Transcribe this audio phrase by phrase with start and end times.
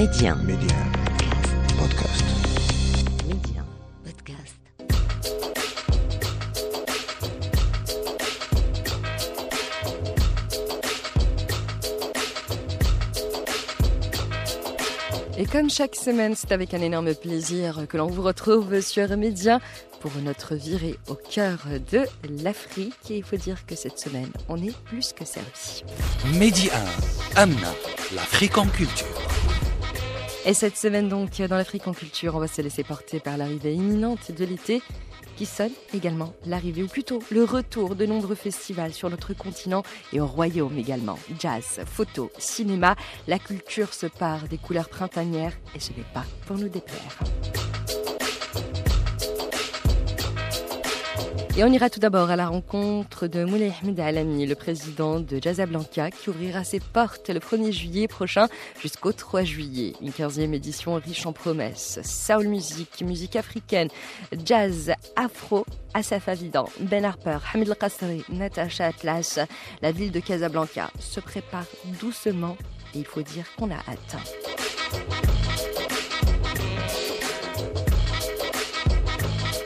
[0.00, 0.34] Média.
[0.34, 0.76] Média.
[1.78, 2.24] Podcast.
[3.28, 3.62] Média.
[4.02, 4.56] Podcast.
[15.36, 19.60] Et comme chaque semaine, c'est avec un énorme plaisir que l'on vous retrouve sur Média
[20.00, 21.58] pour notre virée au cœur
[21.92, 22.06] de
[22.42, 23.10] l'Afrique.
[23.10, 25.84] Et il faut dire que cette semaine, on est plus que servi.
[26.38, 26.70] Mehdi
[27.36, 27.74] 1, Amna,
[28.14, 29.29] l'Afrique en culture.
[30.46, 33.74] Et cette semaine donc, dans l'Afrique en culture, on va se laisser porter par l'arrivée
[33.74, 34.80] imminente de l'été
[35.36, 39.82] qui sonne également l'arrivée, ou plutôt le retour de nombreux festivals sur notre continent
[40.12, 41.18] et au royaume également.
[41.38, 42.96] Jazz, photo, cinéma,
[43.26, 47.18] la culture se part des couleurs printanières et ce n'est pas pour nous déplaire.
[51.56, 55.40] Et on ira tout d'abord à la rencontre de Moulay Ahmed Alami, le président de
[55.42, 58.48] Jazzablanca, qui ouvrira ses portes le 1er juillet prochain
[58.80, 59.94] jusqu'au 3 juillet.
[60.00, 61.98] Une 15e édition riche en promesses.
[62.04, 63.88] Soul music, musique africaine,
[64.44, 69.40] jazz, afro, Asaf Avidan, Ben Harper, Hamid El Qasri, Natasha Atlas.
[69.82, 71.66] La ville de Casablanca se prépare
[72.00, 72.56] doucement
[72.94, 74.16] et il faut dire qu'on a hâte.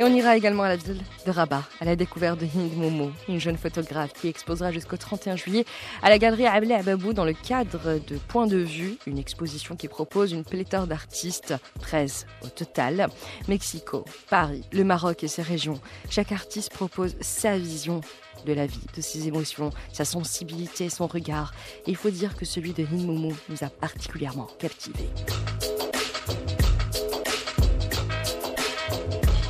[0.00, 3.12] Et on ira également à la ville de Rabat, à la découverte de Hind Momo,
[3.28, 5.64] une jeune photographe qui exposera jusqu'au 31 juillet
[6.03, 9.87] à la galerie Ablé Ababou dans le cadre de Point de vue, une exposition qui
[9.87, 13.06] propose une pléthore d'artistes, 13 au total.
[13.47, 15.81] Mexico, Paris, le Maroc et ses régions.
[16.11, 18.00] Chaque artiste propose sa vision
[18.47, 21.55] de la vie, de ses émotions, sa sensibilité, son regard.
[21.87, 25.09] Et il faut dire que celui de Hind Momo nous a particulièrement captivés.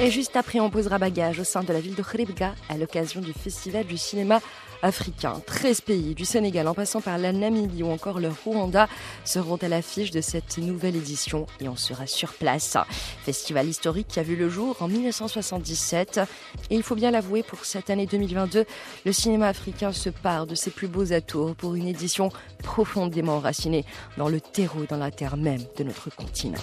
[0.01, 3.21] Et juste après, on posera bagage au sein de la ville de Khribga à l'occasion
[3.21, 4.41] du Festival du cinéma
[4.83, 5.41] africain.
[5.47, 8.89] 13 pays, du Sénégal en passant par la Namibie ou encore le Rwanda,
[9.25, 12.77] seront à l'affiche de cette nouvelle édition et on sera sur place.
[13.25, 16.21] Festival historique qui a vu le jour en 1977.
[16.71, 18.65] Et il faut bien l'avouer, pour cette année 2022,
[19.07, 22.31] le cinéma africain se part de ses plus beaux atours pour une édition
[22.65, 23.85] profondément enracinée
[24.19, 26.59] dans le terreau, dans la terre même de notre continent.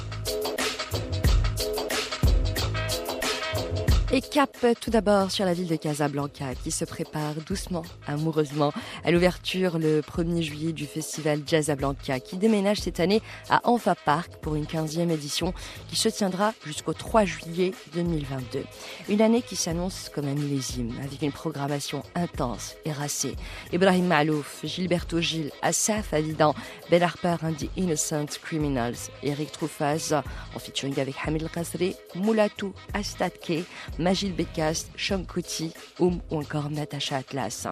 [4.13, 8.73] Et cap tout d'abord sur la ville de Casablanca qui se prépare doucement, amoureusement
[9.05, 14.33] à l'ouverture le 1er juillet du festival Jazzablanca qui déménage cette année à Anfa Park
[14.41, 15.53] pour une 15e édition
[15.87, 18.65] qui se tiendra jusqu'au 3 juillet 2022.
[19.07, 23.37] Une année qui s'annonce comme un millésime avec une programmation intense et racée.
[23.71, 26.53] Ibrahim Malouf, Gilberto Gil, Asaf Avidan,
[26.89, 30.21] Ben Harper and the Innocent Criminals, Eric Troufaz
[30.53, 33.63] en featuring avec Hamid El Qasri, Moulatou Astatke,
[34.01, 37.67] Magil Bekas, Shom Kuti, Oum ou encore Natasha Atlas.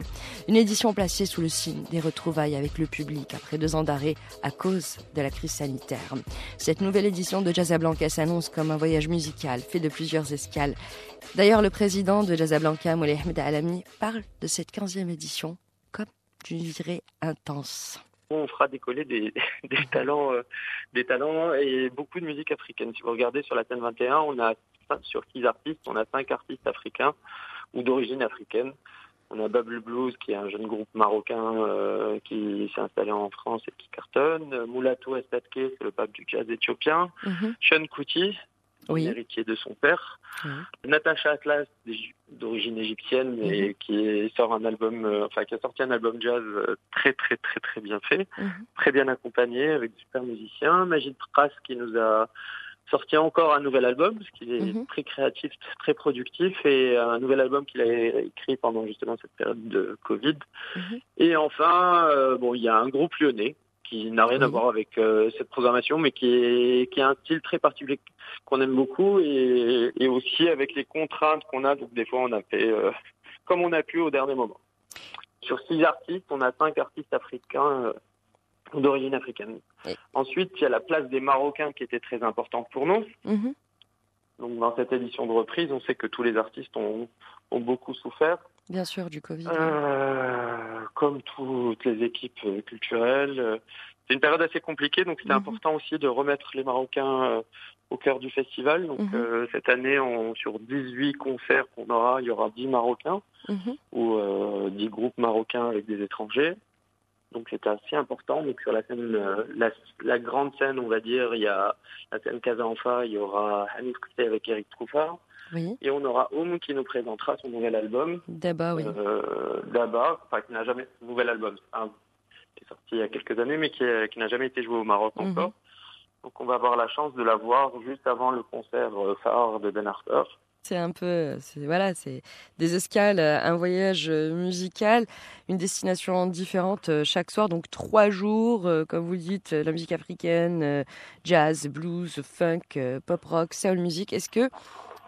[0.47, 4.13] Une édition placée sous le signe des retrouvailles avec le public après deux ans d'arrêt
[4.43, 6.13] à cause de la crise sanitaire.
[6.57, 10.75] Cette nouvelle édition de Jazzablanca s'annonce comme un voyage musical fait de plusieurs escales.
[11.35, 15.57] D'ailleurs, le président de Jazzablanca, Moulay Ahmed Alami, parle de cette 15e édition
[15.91, 16.05] comme
[16.45, 17.99] d'une virée intense
[18.31, 20.43] on fera décoller des, des talents, euh,
[20.93, 22.93] des talents et beaucoup de musique africaine.
[22.95, 24.53] Si vous regardez sur la scène 21, on a
[25.03, 27.13] sur six artistes, on a cinq artistes africains
[27.73, 28.73] ou d'origine africaine.
[29.31, 33.29] On a Bubble Blues, qui est un jeune groupe marocain euh, qui s'est installé en
[33.29, 34.65] France et qui cartonne.
[34.65, 37.11] Moulatou Estatke, c'est le pape du jazz éthiopien.
[37.23, 37.53] Mm -hmm.
[37.61, 38.35] Sean Kuti,
[38.89, 39.05] oui.
[39.05, 40.19] héritier de son père.
[40.43, 40.49] Mm
[40.87, 41.67] Natasha Atlas,
[42.41, 43.53] d'origine égyptienne, mm -hmm.
[43.53, 43.97] et qui
[44.35, 46.43] sort un album, euh, enfin qui a sorti un album jazz
[46.95, 48.25] très très très très bien fait,
[48.79, 50.85] très bien accompagné avec de super musiciens.
[50.91, 52.11] Magid Pras qui nous a
[52.89, 54.85] sorti encore un nouvel album, parce qu'il est mmh.
[54.87, 59.67] très créatif, très productif, et un nouvel album qu'il a écrit pendant justement cette période
[59.67, 60.37] de Covid.
[60.75, 60.95] Mmh.
[61.17, 64.43] Et enfin, euh, bon, il y a un groupe lyonnais qui n'a rien mmh.
[64.43, 67.99] à voir avec euh, cette programmation, mais qui est qui a un style très particulier
[68.45, 71.75] qu'on aime beaucoup, et, et, aussi avec les contraintes qu'on a.
[71.75, 72.91] Donc des fois, on a fait euh,
[73.45, 74.59] comme on a pu au dernier moment.
[75.41, 77.93] Sur six artistes, on a cinq artistes africains
[78.73, 79.59] d'origine africaine.
[79.85, 79.95] Oui.
[80.13, 83.05] Ensuite, il y a la place des Marocains qui était très importante pour nous.
[83.25, 83.51] Mmh.
[84.39, 87.09] Donc, dans cette édition de reprise, on sait que tous les artistes ont,
[87.51, 88.37] ont beaucoup souffert.
[88.69, 89.47] Bien sûr, du Covid.
[89.47, 93.59] Euh, comme toutes les équipes culturelles.
[94.07, 95.37] C'est une période assez compliquée, donc c'était mmh.
[95.37, 97.41] important aussi de remettre les Marocains euh,
[97.89, 98.87] au cœur du festival.
[98.87, 99.15] Donc, mmh.
[99.15, 103.21] euh, cette année, on, sur 18 concerts qu'on aura, il y aura 10 Marocains
[103.91, 104.19] ou
[104.69, 106.55] 10 groupes marocains avec des étrangers.
[107.31, 108.41] Donc c'était assez important.
[108.43, 109.11] Donc sur la scène,
[109.55, 109.69] la,
[110.03, 111.75] la, grande scène, on va dire, il y a
[112.11, 115.17] la scène Casa-Enfa, il y aura Hanif Kouté avec Eric Trouffard.
[115.53, 115.77] Oui.
[115.81, 118.21] Et on aura Oum qui nous présentera son nouvel album.
[118.27, 118.83] Daba, oui.
[118.85, 121.89] Euh, Daba, enfin qui n'a jamais, nouvel album, hein,
[122.55, 124.77] qui est sorti il y a quelques années, mais qui, qui n'a jamais été joué
[124.77, 125.31] au Maroc Mhm.
[125.31, 125.51] encore.
[126.23, 129.59] Donc on va avoir la chance de la voir juste avant le concert euh, phare
[129.59, 130.23] de Ben Harper.
[130.63, 132.21] C'est un peu, voilà, c'est
[132.59, 135.05] des escales, un voyage musical,
[135.47, 140.83] une destination différente chaque soir, donc trois jours, comme vous dites, la musique africaine,
[141.23, 144.13] jazz, blues, funk, pop rock, soul music.
[144.13, 144.41] Est-ce que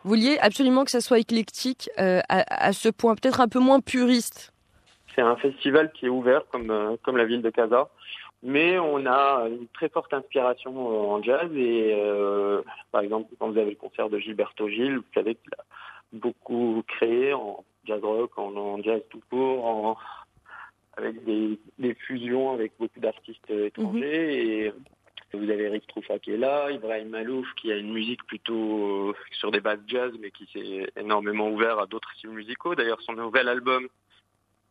[0.04, 3.82] vous vouliez absolument que ça soit éclectique à, à, ce point, peut-être un peu moins
[3.82, 4.54] puriste?
[5.14, 7.90] C'est un festival qui est ouvert comme comme la ville de Casa
[8.44, 12.62] mais on a une très forte inspiration en jazz et euh,
[12.92, 15.64] par exemple quand vous avez le concert de Gilberto Gil, vous savez qu'il a
[16.14, 19.98] beaucoup créé en jazz rock, en, jazz tout court, en,
[20.98, 24.74] avec des, des, fusions avec beaucoup d'artistes étrangers et
[25.34, 29.52] vous avez Eric Troufa qui est là, Ibrahim Malouf qui a une musique plutôt sur
[29.52, 32.74] des bases jazz mais qui s'est énormément ouvert à d'autres styles musicaux.
[32.74, 33.88] D'ailleurs son nouvel album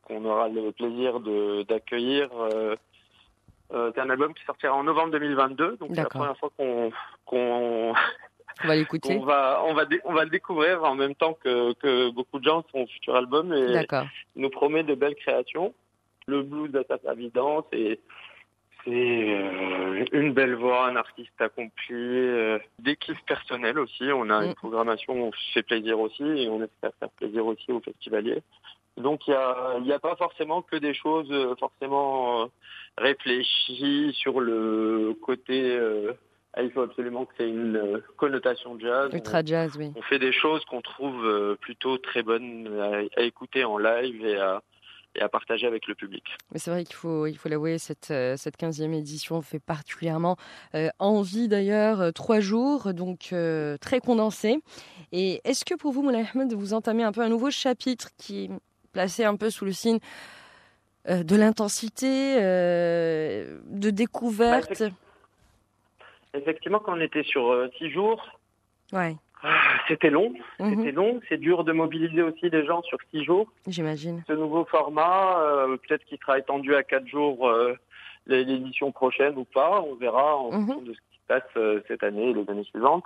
[0.02, 1.20] qu'on aura le plaisir
[1.66, 2.74] d'accueillir euh,
[3.72, 6.90] euh, c'est un album qui sortira en novembre 2022, donc c'est la première fois qu'on
[7.24, 7.94] qu'on
[8.64, 9.16] on va l'écouter.
[9.20, 12.44] on va on va on va le découvrir en même temps que que beaucoup de
[12.44, 13.86] gens son futur album et
[14.36, 15.74] il nous promet de belles créations.
[16.26, 18.00] Le blues de sa évidence et
[18.84, 24.04] c'est euh, une belle voix, un artiste accompli, euh, des kiffs personnels aussi.
[24.12, 24.54] On a une mm.
[24.54, 28.42] programmation on fait plaisir aussi et on espère faire plaisir aussi aux festivaliers.
[29.00, 29.34] Donc il
[29.82, 32.46] n'y a, a, pas forcément que des choses euh, forcément euh,
[32.98, 35.76] réfléchies sur le côté.
[35.76, 36.12] Euh,
[36.54, 39.10] ah, il faut absolument que c'est une connotation jazz.
[39.12, 39.92] Ultra jazz, oui.
[39.94, 44.60] On fait des choses qu'on trouve plutôt très bonnes à, écouter en live et à,
[45.14, 46.24] et à partager avec le public.
[46.50, 50.36] Mais c'est vrai qu'il faut, il faut l'avouer, cette, cette 15e édition fait particulièrement
[50.98, 53.32] envie d'ailleurs, trois jours, donc
[53.80, 54.58] très condensé.
[55.12, 58.50] Et est-ce que pour vous, Moulay Ahmed, vous entamez un peu un nouveau chapitre qui
[58.92, 59.98] placé un peu sous le signe
[61.08, 64.82] euh, de l'intensité, euh, de découverte.
[64.82, 68.38] Bah, effectivement, quand on était sur euh, six jours,
[68.92, 69.16] ouais.
[69.42, 69.56] Ah,
[69.88, 70.34] c'était long.
[70.58, 70.76] Mhm.
[70.76, 71.20] C'était long.
[71.30, 73.50] C'est dur de mobiliser aussi les gens sur six jours.
[73.66, 74.22] J'imagine.
[74.26, 75.38] Ce nouveau format,
[75.88, 77.50] peut-être qu'il sera étendu à quatre jours
[78.26, 79.80] l'édition prochaine ou pas.
[79.80, 80.66] On verra en mhm.
[80.66, 83.04] fonction de ce qui se passe cette année et les années suivantes.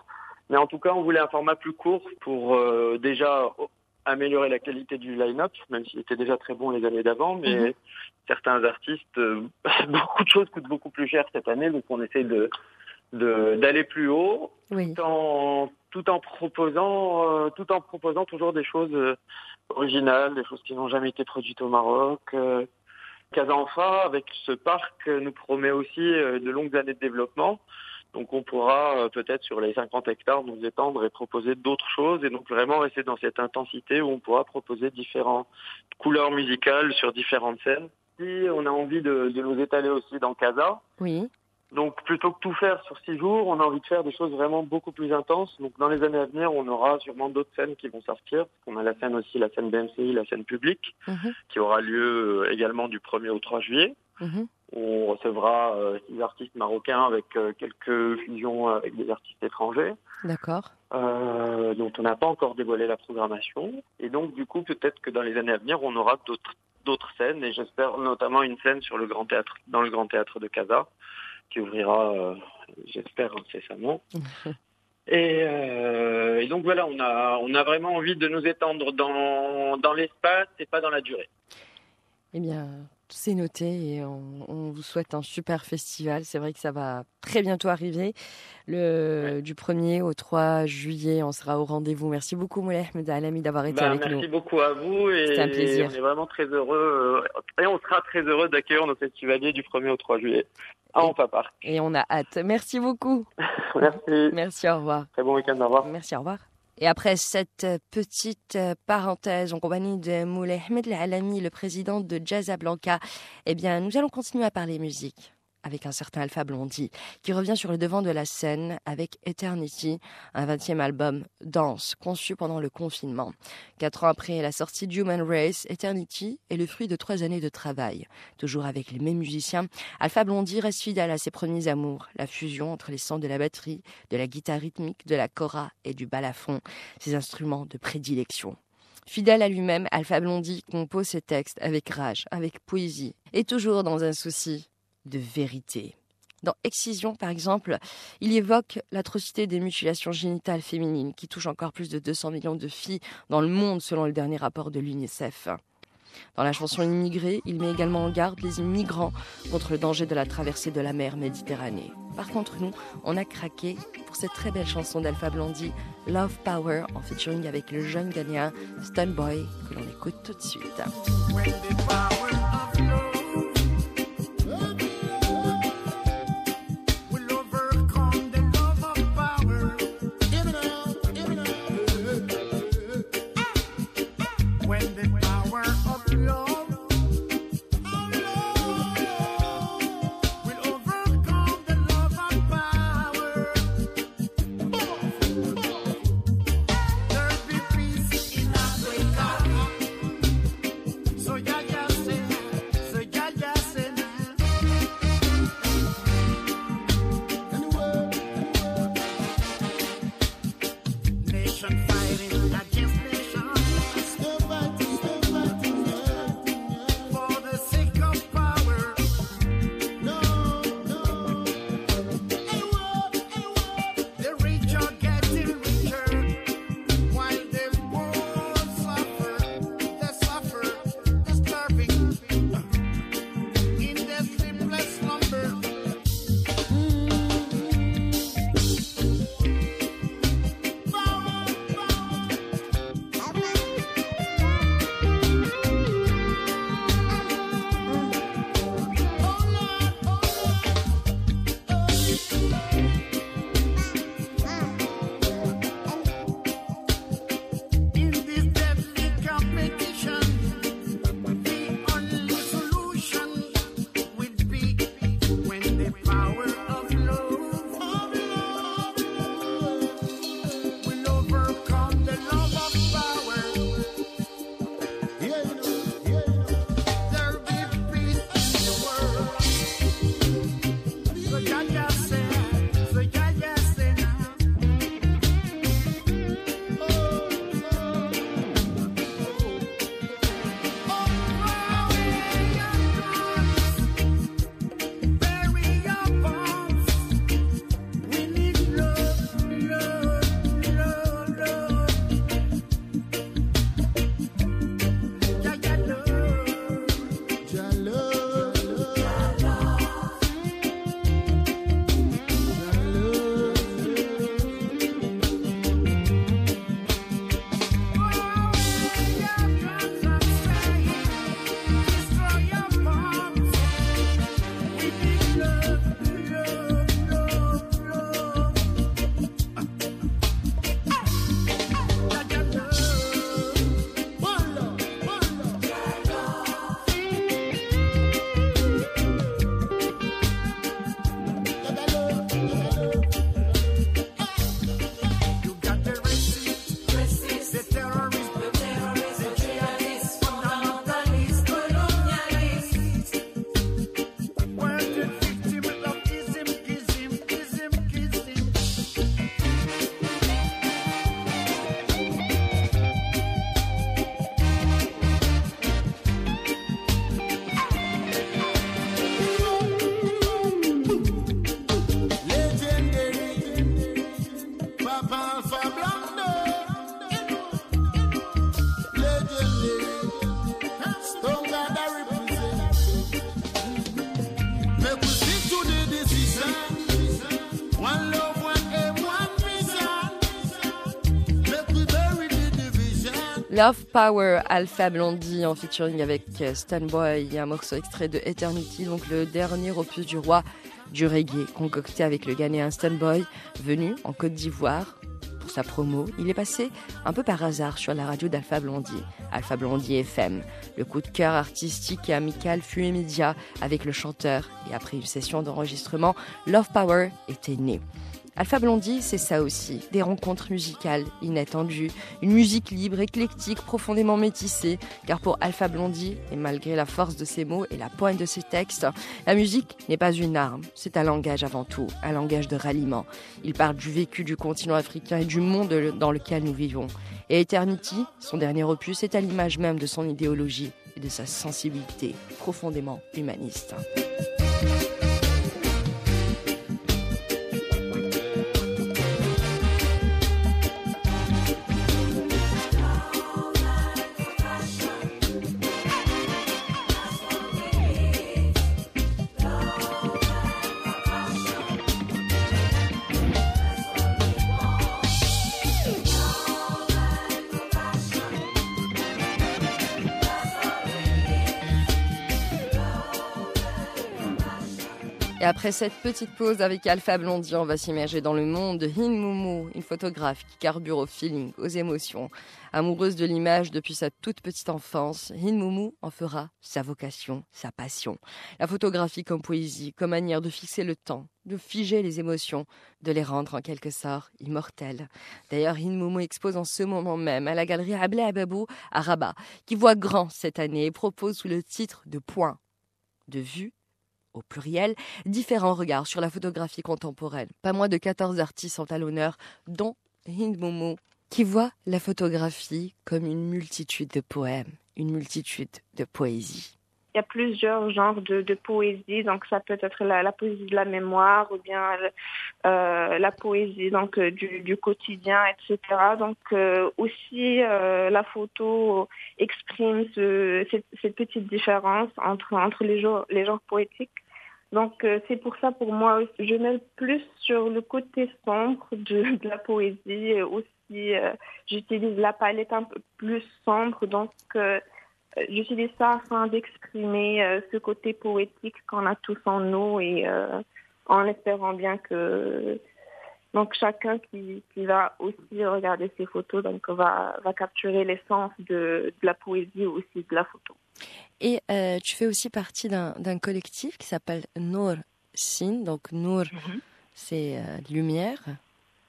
[0.51, 2.59] Mais en tout cas, on voulait un format plus court pour
[2.99, 3.53] déjà
[4.05, 7.57] améliorer la qualité du line-up, même s'il était déjà très bon les années d'avant, mais
[7.57, 7.73] mhm.
[8.27, 9.43] certains artistes, euh,
[9.89, 12.51] beaucoup de choses coûtent beaucoup plus cher cette année, donc on essaie de
[13.13, 18.93] d'aller plus haut, tout en tout en proposant euh, tout en proposant toujours des choses
[18.93, 19.15] euh,
[19.69, 22.35] originales, des choses qui n'ont jamais été produites au Maroc.
[23.33, 27.61] Casanfa, avec ce parc, nous promet aussi de longues années de développement.
[28.15, 32.25] Donc on pourra euh, peut-être sur les 50 hectares nous étendre et proposer d'autres choses
[32.25, 35.49] et donc vraiment rester dans cette intensité où on pourra proposer différentes
[35.99, 37.89] couleurs musicales sur différentes scènes.
[38.19, 41.29] Si on a envie de, de nous étaler aussi dans Casa, oui.
[41.73, 44.31] donc plutôt que tout faire sur six jours, on a envie de faire des choses
[44.31, 45.57] vraiment beaucoup plus intenses.
[45.59, 48.47] Donc dans les années à venir, on aura sûrement d'autres scènes qui vont sortir.
[48.69, 51.35] On a la scène aussi, la scène BMCI, la scène publique, mhm.
[51.49, 53.97] qui aura lieu euh, également du 1er au 3 juillet.
[54.21, 54.47] Mhm.
[54.77, 59.95] On recevra euh, six artistes marocains avec euh, quelques fusions avec des artistes étrangers.
[60.25, 60.73] D'accord.
[60.93, 63.83] Euh, dont on n'a pas encore dévoilé la programmation.
[64.01, 66.55] Et donc, du coup, peut-être que dans les années à venir, on aura d'autres
[66.85, 70.39] d'autres scènes et j'espère notamment une scène sur le grand théâtre, dans le grand théâtre
[70.39, 70.87] de Casa,
[71.51, 72.35] qui ouvrira, euh,
[72.87, 74.03] j'espère, incessamment.
[75.09, 79.77] et, euh, et, donc voilà, on a, on a vraiment envie de nous étendre dans,
[79.79, 81.29] dans l'espace et pas dans la durée.
[82.35, 82.67] Eh bien,
[83.09, 86.25] c'est noté et on, vous souhaite un super festival.
[86.25, 88.15] C'est vrai que ça va très bientôt arriver.
[88.67, 92.09] Le, Du 1er au 3 juillet, on sera au rendez-vous.
[92.09, 94.17] Merci beaucoup, Moulay Alami, d'avoir été bah, avec nous.
[94.17, 95.11] Merci beaucoup à vous.
[95.11, 95.89] C'était un plaisir.
[95.91, 97.23] On est vraiment très heureux.
[97.23, 100.47] Euh, et on sera très heureux d'accueillir nos festivaliers du 1er au 3 juillet
[100.95, 101.29] à Anfa
[101.63, 102.39] Et on a hâte.
[102.45, 103.27] Merci beaucoup.
[103.75, 104.31] Merci.
[104.33, 105.07] Merci, au revoir.
[105.13, 105.87] Très bon week-end, au revoir.
[105.87, 106.39] Merci, au revoir.
[106.79, 112.19] Et après cette petite parenthèse en compagnie de Moulay Ahmed Alami, le président de
[112.57, 112.99] Blanca,
[113.47, 115.34] eh bien, nous allons continuer à parler musique
[115.65, 116.91] avec un certain Alpha Blondie,
[117.23, 119.99] qui revient sur le devant de la scène avec Eternity,
[120.35, 123.33] un 20e album danse conçu pendant le confinement.
[123.79, 127.49] Quatre ans après la sortie d'Human Race, Eternity est le fruit de trois années de
[127.49, 128.07] travail.
[128.39, 129.67] Toujours avec les mêmes musiciens,
[129.99, 133.39] Alpha Blondie reste fidèle à ses premiers amours, la fusion entre les sons de la
[133.39, 136.61] batterie, de la guitare rythmique, de la cora et du balafon,
[137.01, 138.57] ses instruments de prédilection.
[139.07, 144.03] Fidèle à lui-même, Alpha Blondie compose ses textes avec rage, avec poésie, et toujours dans
[144.03, 144.71] un souci
[145.07, 145.97] de vérité.
[146.43, 147.79] Dans Excision, par exemple,
[148.21, 152.69] il évoque l'atrocité des mutilations génitales féminines qui touchent encore plus de 200 millions de
[152.69, 155.49] filles dans le monde selon le dernier rapport de l'UNICEF.
[156.37, 159.13] Dans la chanson Immigré, il met également en garde les immigrants
[159.51, 161.91] contre le danger de la traversée de la mer Méditerranée.
[162.17, 162.73] Par contre, nous,
[163.05, 165.73] on a craqué pour cette très belle chanson d'Alpha Blondie,
[166.07, 168.53] Love Power, en featuring avec le jeune Ghanéen
[169.09, 170.83] Boy, que l'on écoute tout de suite.
[185.55, 185.94] work.
[393.55, 399.09] Love Power, Alpha Blondie en featuring avec euh, Stanboy, un morceau extrait de Eternity, donc
[399.09, 400.43] le dernier opus du roi
[400.93, 403.25] du reggae, concocté avec le Ghanéen Stanboy,
[403.63, 404.97] venu en Côte d'Ivoire
[405.39, 406.07] pour sa promo.
[406.19, 406.73] Il est passé
[407.05, 410.43] un peu par hasard sur la radio d'Alpha Blondie, Alpha Blondie FM.
[410.77, 415.07] Le coup de cœur artistique et amical fut immédiat avec le chanteur et après une
[415.07, 416.17] session d'enregistrement,
[416.49, 417.81] Love Power était né.
[418.37, 424.81] Alpha Blondie, c'est ça aussi, des rencontres musicales inattendues, une musique libre, éclectique, profondément métissée,
[425.07, 428.27] car pour Alpha Blondie, et malgré la force de ses mots et la pointe de
[428.27, 428.89] ses textes,
[429.29, 433.07] la musique n'est pas une arme, c'est un langage avant tout, un langage de ralliement.
[433.45, 436.89] Il parle du vécu du continent africain et du monde dans lequel nous vivons.
[437.31, 441.25] Et Eternity, son dernier opus, est à l'image même de son idéologie et de sa
[441.25, 443.77] sensibilité profondément humaniste.
[475.45, 478.87] Et après cette petite pause avec Alpha Blondie, on va s'immerger dans le monde de
[478.87, 482.31] Hin Moumou, une photographe qui carbure au feeling, aux émotions.
[482.73, 487.71] Amoureuse de l'image depuis sa toute petite enfance, Hin Moumou en fera sa vocation, sa
[487.71, 488.17] passion.
[488.59, 492.65] La photographie comme poésie, comme manière de fixer le temps, de figer les émotions,
[493.03, 495.11] de les rendre en quelque sorte immortelles.
[495.51, 499.35] D'ailleurs, Hin Moumou expose en ce moment même à la galerie Abla Ababou à Rabat,
[499.67, 502.59] qui voit grand cette année et propose sous le titre de Point
[503.29, 503.74] de vue
[504.35, 507.49] au pluriel, différents regards sur la photographie contemporaine.
[507.63, 509.37] Pas moins de 14 artistes sont à l'honneur,
[509.67, 509.97] dont
[510.29, 510.97] Hind Momo,
[511.31, 516.79] qui voit la photographie comme une multitude de poèmes, une multitude de poésies.
[517.15, 520.85] Il y a plusieurs genres de, poésie, donc ça peut être la, poésie de la
[520.85, 521.97] mémoire ou bien
[522.67, 525.79] euh, la poésie donc euh, du, quotidien, etc.
[526.19, 534.24] Donc euh, aussi la photo exprime cette, petite différence entre entre les genres poétiques
[534.75, 539.39] donc euh, c'est pour ça pour moi je mets plus sur le côté sombre de,
[539.49, 541.33] la poésie aussi euh,
[541.67, 544.81] j'utilise la palette un peu plus sombre donc euh,
[545.49, 550.27] j'utilise ça afin d'exprimer ce côté poétique qu'on a tous en nous et
[551.07, 552.79] en espérant bien que
[553.53, 559.35] donc chacun qui, va aussi regarder ces photos donc va, va capturer l'essence de, la
[559.35, 560.77] poésie aussi de la photo.
[561.41, 564.97] Et euh, tu fais aussi partie d'un collectif qui s'appelle Nour
[565.35, 565.83] Sin.
[565.85, 566.81] Donc Nour, mhm.
[567.13, 568.41] c'est euh, lumière.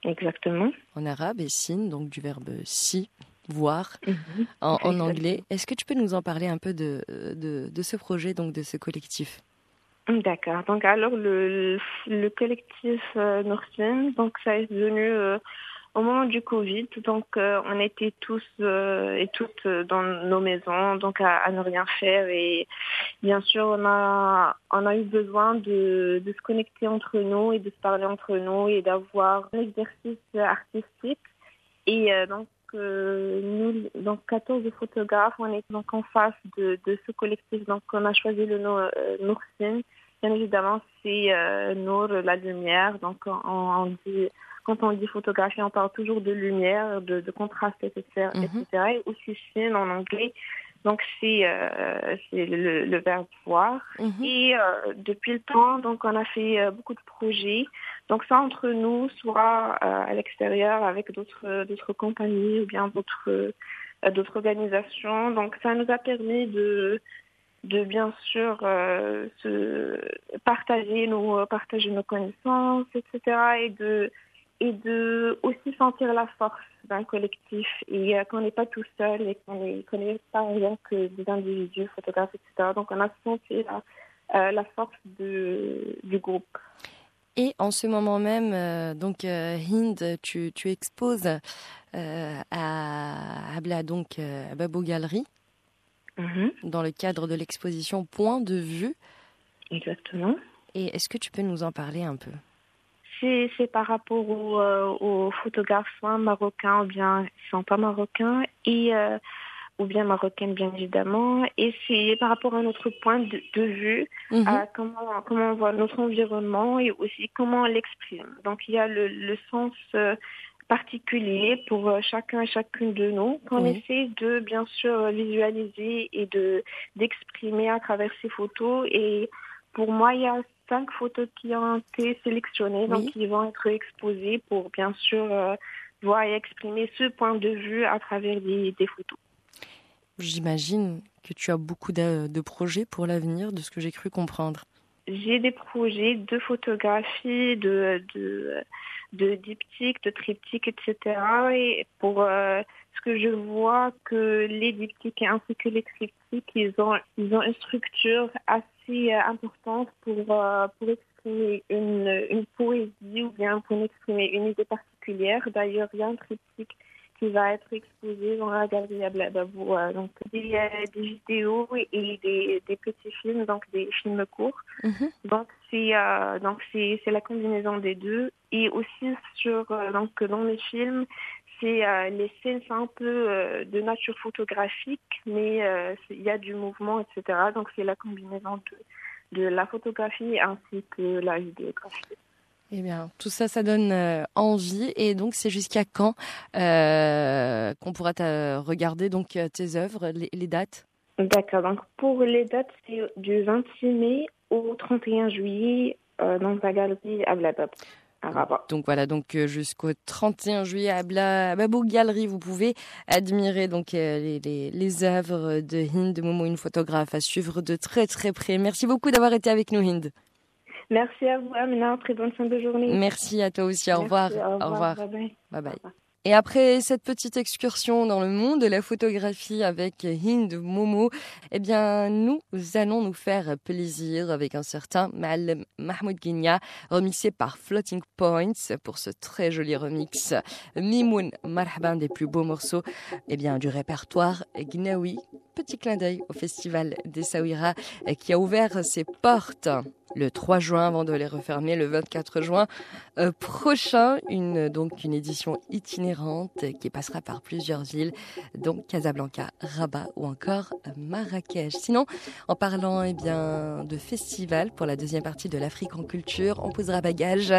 [0.02, 0.70] Exactement.
[0.94, 3.10] En arabe et Sin, donc du verbe si,
[3.48, 4.46] voir, mhm.
[4.60, 5.42] en, anglais.
[5.50, 8.52] Est-ce que tu peux nous en parler un peu de, de, de ce projet, donc
[8.52, 9.40] de ce collectif?
[10.08, 10.62] D'accord.
[10.68, 15.38] Donc alors le, le collectif euh, donc ça est venu euh,
[15.96, 16.88] au moment du Covid.
[17.04, 21.84] Donc euh, on était tous euh, et toutes dans nos maisons, donc à, ne rien
[21.98, 22.68] faire et
[23.22, 27.58] bien sûr on a on a eu besoin de, de se connecter entre nous et
[27.58, 31.18] de se parler entre nous et d'avoir un exercice artistique
[31.86, 37.64] et donc nous, donc 14 photographes, on est donc en face de, de ce collectif.
[37.66, 38.90] Donc on a choisi le nom euh,
[40.22, 42.98] Bien évidemment, c'est euh, Nour, la lumière.
[43.00, 44.28] Donc, on, dit,
[44.66, 48.02] quand on dit photographie, on parle toujours de lumière, de, de contraste, etc.
[48.34, 48.64] etc.
[48.74, 48.88] Mhm.
[48.88, 50.34] Et aussi film en anglais.
[50.84, 53.80] Donc, c'est euh, le, verbe voir.
[54.00, 54.24] Mhm.
[54.24, 57.64] Et euh, depuis le temps, donc, on a fait euh, beaucoup de projets.
[58.08, 63.52] Donc, ça entre nous, soit à l'extérieur avec d'autres compagnies ou bien d'autres
[64.14, 65.30] d'autres organisations.
[65.30, 67.00] Donc, ça nous a permis de
[67.64, 69.98] de bien sûr euh, se
[70.44, 73.18] partager nos partager nos connaissances etc
[73.64, 74.12] et de
[74.60, 79.22] et de aussi sentir la force d'un collectif et euh, qu'on n'est pas tout seul
[79.22, 83.82] et qu'on n'est pas rien que des individus photographes etc donc on a senti la,
[84.34, 86.58] euh, la force de, du groupe
[87.38, 91.28] et en ce moment même, donc Hind, tu, tu exposes
[91.92, 95.26] à Abla, donc à Babou Galerie.
[96.18, 96.52] Mhm.
[96.62, 98.94] dans le cadre de l'exposition Point de vue.
[99.70, 100.36] Exactement.
[100.74, 102.30] Et est-ce que tu peux nous en parler un peu?
[103.20, 109.18] C'est par rapport aux, euh, photographes marocains ou bien ils sont pas marocains et euh,
[109.78, 111.44] ou bien marocaines bien évidemment.
[111.58, 114.46] Et c'est par rapport à notre point de, vue mhm.
[114.46, 118.36] à comment comment on voit notre environnement et aussi comment on l'exprime.
[118.44, 120.16] Donc il y a le, le sens euh,
[120.68, 126.26] particulier pour euh, chacun et chacune de nous qu'on essaie de bien sûr visualiser et
[126.26, 126.64] de
[126.96, 128.88] d'exprimer à travers ces photos.
[128.90, 129.28] Et
[129.74, 130.34] pour moi il y a
[130.68, 135.54] cinq photos qui ont été sélectionnées donc qui vont être exposées pour bien sûr euh,
[136.02, 139.18] voir et exprimer ce point de vue à travers des, des photos.
[140.18, 144.10] J'imagine que tu as beaucoup de, de projets pour l'avenir de ce que j'ai cru
[144.10, 144.64] comprendre.
[145.08, 148.64] J'ai des projets de photographie, de, de
[149.12, 151.18] de diptyques, de triptyques, etc.
[151.52, 152.62] Et pour euh,
[152.96, 157.42] ce que je vois que les diptyques ainsi que les triptyques, ils ont, ils ont
[157.42, 163.82] une structure assez euh, importante pour, euh, pour exprimer une, une poésie ou bien pour
[163.82, 165.46] exprimer une idée particulière.
[165.52, 166.76] D'ailleurs, il y a un triptyque
[167.18, 169.74] qui va être exposé dans la galerie à Blababou.
[169.94, 170.58] donc des,
[170.94, 174.60] des, vidéos et des, des, petits films, donc des films courts.
[174.84, 175.08] Mhm.
[175.24, 180.22] Donc c'est euh, donc c'est c'est la combinaison des deux et aussi sur euh, donc
[180.24, 181.06] dans les films
[181.60, 185.60] c'est euh, les scènes c'est un peu de nature photographique mais
[186.10, 187.38] il y a du mouvement etc.
[187.54, 188.76] Donc c'est la combinaison de
[189.32, 192.16] de la photographie ainsi que la vidéographie.
[192.72, 194.92] Eh bien, tout ça, ça donne euh, envie.
[194.96, 196.14] Et donc, c'est jusqu'à quand
[196.56, 198.12] euh, qu'on pourra
[198.60, 200.86] regarder donc euh, tes œuvres, les, dates?
[201.18, 201.62] D'accord.
[201.62, 207.34] Donc, pour les dates, c'est du 26 mai au 31 juillet dans sa galerie à
[208.68, 212.74] Donc voilà, donc euh, jusqu'au 31 juillet à, Bla, Babou Galerie, vous pouvez
[213.06, 217.76] admirer donc euh, les, les, les, œuvres de Hind Momo, une photographe à suivre de
[217.76, 218.58] très très près.
[218.58, 220.10] Merci beaucoup d'avoir été avec nous, Hind.
[220.90, 221.96] Merci à vous, Amina.
[221.98, 222.96] Très bonne fin de journée.
[222.96, 223.92] Merci à toi aussi.
[223.92, 224.30] Au revoir.
[224.32, 224.96] Au revoir.
[224.96, 225.32] Bye bye.
[225.50, 225.92] bye, bye.
[226.26, 231.08] Et après cette petite excursion dans le monde de la photographie avec Hind Momo,
[231.52, 232.40] eh bien, nous
[232.74, 235.08] allons nous faire plaisir avec un certain
[235.78, 236.58] Mahmoud Guinia,
[236.90, 240.34] remixé par Floating Points pour ce très joli remix.
[240.74, 242.82] Mimoun Marhaban des plus beaux morceaux,
[243.28, 245.18] eh bien, du répertoire Gnawi.
[245.54, 247.74] Petit clin d'œil au festival des Saouira
[248.18, 249.68] qui a ouvert ses portes
[250.16, 252.66] le 3 juin avant de les refermer le 24 juin
[253.18, 254.18] euh, prochain.
[254.28, 258.12] Une, donc une édition itinérante qui passera par plusieurs villes,
[258.56, 261.74] donc Casablanca, Rabat ou encore Marrakech.
[261.74, 262.06] Sinon,
[262.48, 266.70] en parlant eh bien, de festival pour la deuxième partie de l'Afrique en culture, on
[266.70, 267.52] posera bagage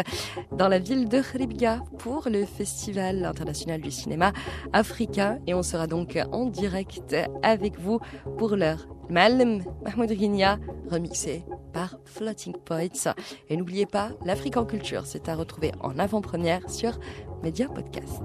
[0.52, 4.32] dans la ville de Khribga pour le festival international du cinéma
[4.72, 8.00] africain et on sera donc en direct avec vous
[8.36, 10.58] pour l'heure Malm Mahmoud Rinia,
[10.90, 13.14] remixé par Floating Points.
[13.48, 16.98] Et n'oubliez pas, l'Afrique en culture, c'est à retrouver en avant-première sur
[17.42, 18.22] Media Podcast.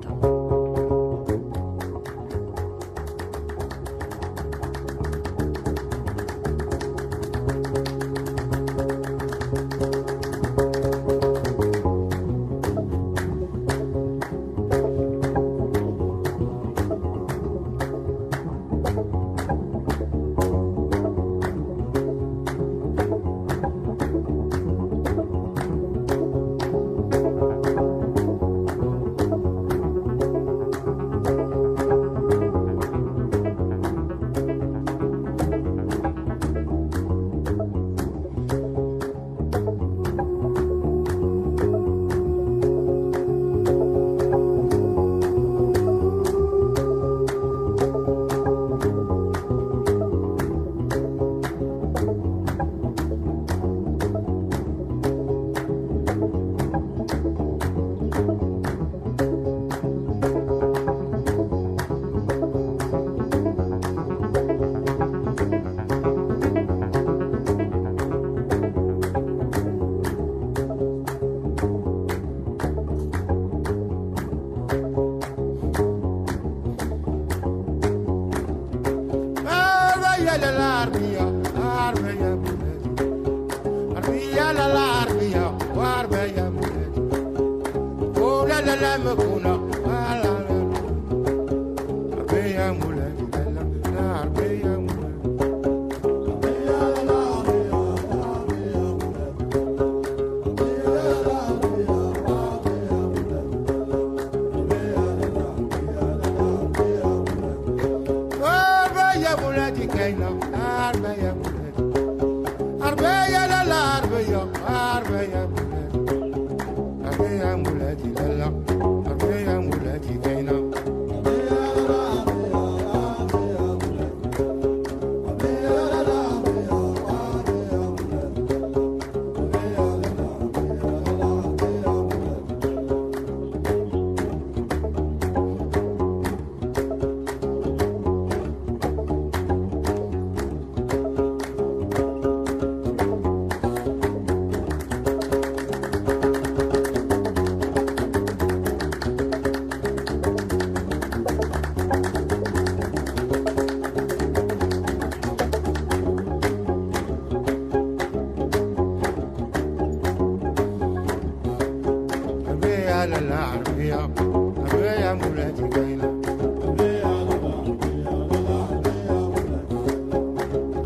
[163.04, 166.22] على العربية أبي يا مولاتي كاينة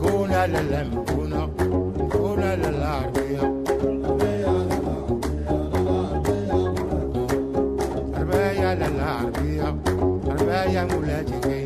[0.02, 1.50] كون على المكونة
[2.12, 3.64] كون على العربية
[8.18, 9.76] أربايا للعربية
[10.32, 11.57] أربايا مولاتي كاينة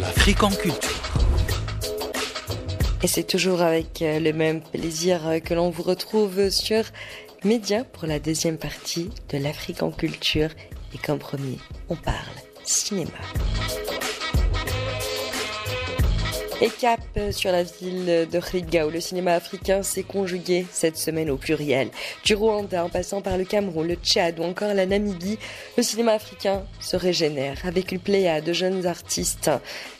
[0.00, 0.90] L'Afrique en culture.
[3.02, 6.82] Et c'est toujours avec euh, le même plaisir euh, que l'on vous retrouve sur
[7.44, 10.50] Média pour la deuxième partie de l'Afrique en culture.
[10.94, 12.16] Et comme premier, on parle
[12.64, 13.10] cinéma.
[16.62, 21.30] Et cap sur la ville de Riga où le cinéma africain s'est conjugué cette semaine
[21.30, 21.88] au pluriel.
[22.22, 25.38] Du Rwanda en passant par le Cameroun, le Tchad ou encore la Namibie,
[25.78, 29.50] le cinéma africain se régénère avec une pléiade de jeunes artistes,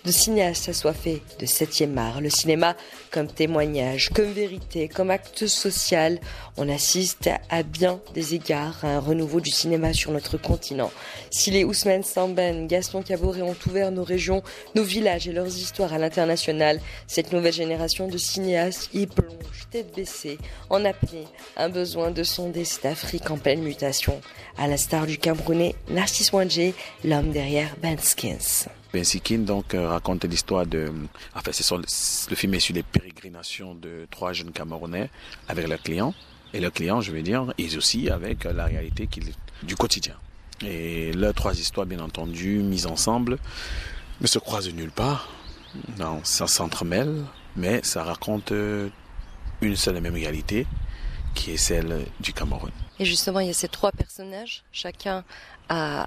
[0.04, 2.20] de cinéastes assoiffés de septième art.
[2.20, 2.76] Le cinéma
[3.10, 6.18] comme témoignage, comme vérité, comme acte social.
[6.56, 10.90] On assiste à bien des égards à un renouveau du cinéma sur notre continent.
[11.30, 14.42] Si les Ousmane Samben, Gaston Caboret ont ouvert nos régions,
[14.74, 19.94] nos villages et leurs histoires à l'international, cette nouvelle génération de cinéastes y plonge tête
[19.94, 24.20] baissée, en apnée, un besoin de sonder cette Afrique en pleine mutation,
[24.58, 27.76] à la star du Camerounais Narcisse Wangé, l'homme derrière
[28.92, 30.92] Bensikin donc euh, raconte l'histoire de,
[31.34, 31.70] enfin c'est
[32.30, 35.10] le film est sur les pérégrinations de trois jeunes Camerounais
[35.48, 36.14] avec leurs clients
[36.52, 39.08] et leurs clients, je veux dire, et aussi avec la réalité
[39.62, 40.14] du quotidien.
[40.62, 43.38] Et leurs trois histoires, bien entendu, mises ensemble,
[44.20, 45.28] ne se croisent nulle part.
[45.98, 47.24] Non, ça s'entremêle,
[47.56, 48.88] mais ça raconte euh,
[49.60, 50.66] une seule et même réalité,
[51.34, 52.72] qui est celle du Cameroun.
[52.98, 55.24] Et justement, il y a ces trois personnages, chacun
[55.70, 56.06] a,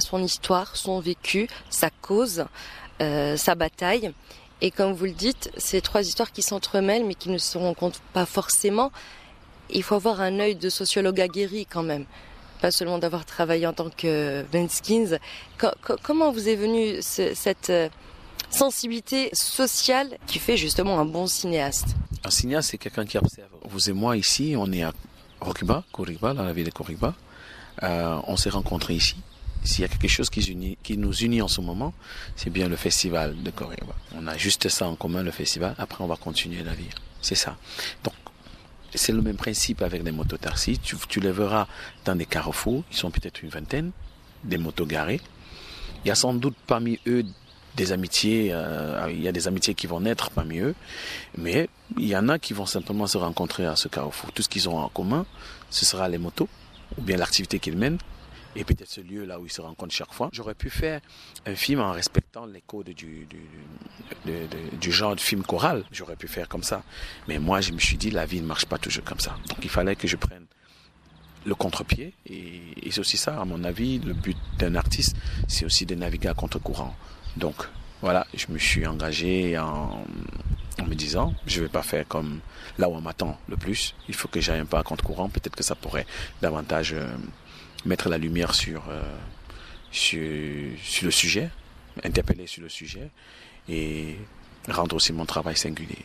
[0.00, 2.44] son histoire, son vécu, sa cause,
[3.00, 4.12] euh, sa bataille.
[4.60, 8.00] Et comme vous le dites, ces trois histoires qui s'entremêlent, mais qui ne se rencontrent
[8.12, 8.92] pas forcément.
[9.70, 12.04] Il faut avoir un œil de sociologue aguerri quand même
[12.64, 15.18] pas seulement d'avoir travaillé en tant que Benskins.
[16.02, 17.90] comment vous est venue cette, euh,
[18.48, 21.88] sensibilité sociale qui fait justement un bon cinéaste?
[22.24, 23.50] Un cinéaste, c'est quelqu'un qui observe.
[23.68, 24.94] Vous et moi, ici, on est à
[25.42, 27.14] Rokiba, Koriba, dans la ville de Koriba.
[27.82, 29.16] Euh, on s'est rencontrés ici.
[29.62, 31.94] S'il y a quelque chose qui, nous unit en ce moment,
[32.36, 33.94] c'est bien le festival de Koriba.
[34.14, 35.74] On a juste ça en commun, le festival.
[35.78, 36.88] Après, on va continuer la vie.
[37.22, 37.56] C'est ça.
[38.02, 38.12] Donc,
[38.94, 40.78] c'est le même principe avec les mototaxis.
[40.78, 41.66] Tu, tu les verras
[42.04, 42.84] dans des carrefours.
[42.92, 43.90] Ils sont peut-être une vingtaine,
[44.44, 45.20] des motos garées.
[46.04, 47.24] Il y a sans doute parmi eux
[47.76, 50.74] des amitiés, euh, il y a des amitiés qui vont naître parmi eux,
[51.36, 54.32] mais il y en a qui vont simplement se rencontrer à ce carrefour.
[54.32, 55.26] Tout ce qu'ils ont en commun,
[55.70, 56.48] ce sera les motos,
[56.98, 57.98] ou bien l'activité qu'ils mènent,
[58.56, 60.28] et peut-être ce lieu là où ils se rencontrent chaque fois.
[60.32, 61.00] J'aurais pu faire
[61.46, 63.40] un film en respectant les codes du, du,
[64.80, 65.84] du genre de film choral.
[65.90, 66.84] J'aurais pu faire comme ça.
[67.26, 69.36] Mais moi, je me suis dit, la vie ne marche pas toujours comme ça.
[69.48, 70.46] Donc il fallait que je prenne
[71.44, 72.14] le contre-pied.
[72.26, 75.16] Et, et c'est aussi ça, à mon avis, le but d'un artiste,
[75.48, 76.94] c'est aussi de naviguer à contre-courant.
[77.36, 77.56] Donc
[78.02, 80.04] voilà, je me suis engagé en,
[80.82, 82.40] me disant, je vais pas faire comme
[82.78, 83.94] là où on m'attend le plus.
[84.08, 85.28] Il faut que j'aille un peu à contre-courant.
[85.28, 86.06] Peut-être que ça pourrait
[86.42, 87.06] davantage euh,
[87.84, 89.02] mettre la lumière sur, euh,
[89.92, 90.20] sur,
[90.82, 91.50] sur le sujet,
[92.02, 93.10] interpeller sur le sujet
[93.68, 94.16] et
[94.68, 96.04] rendre aussi mon travail singulier.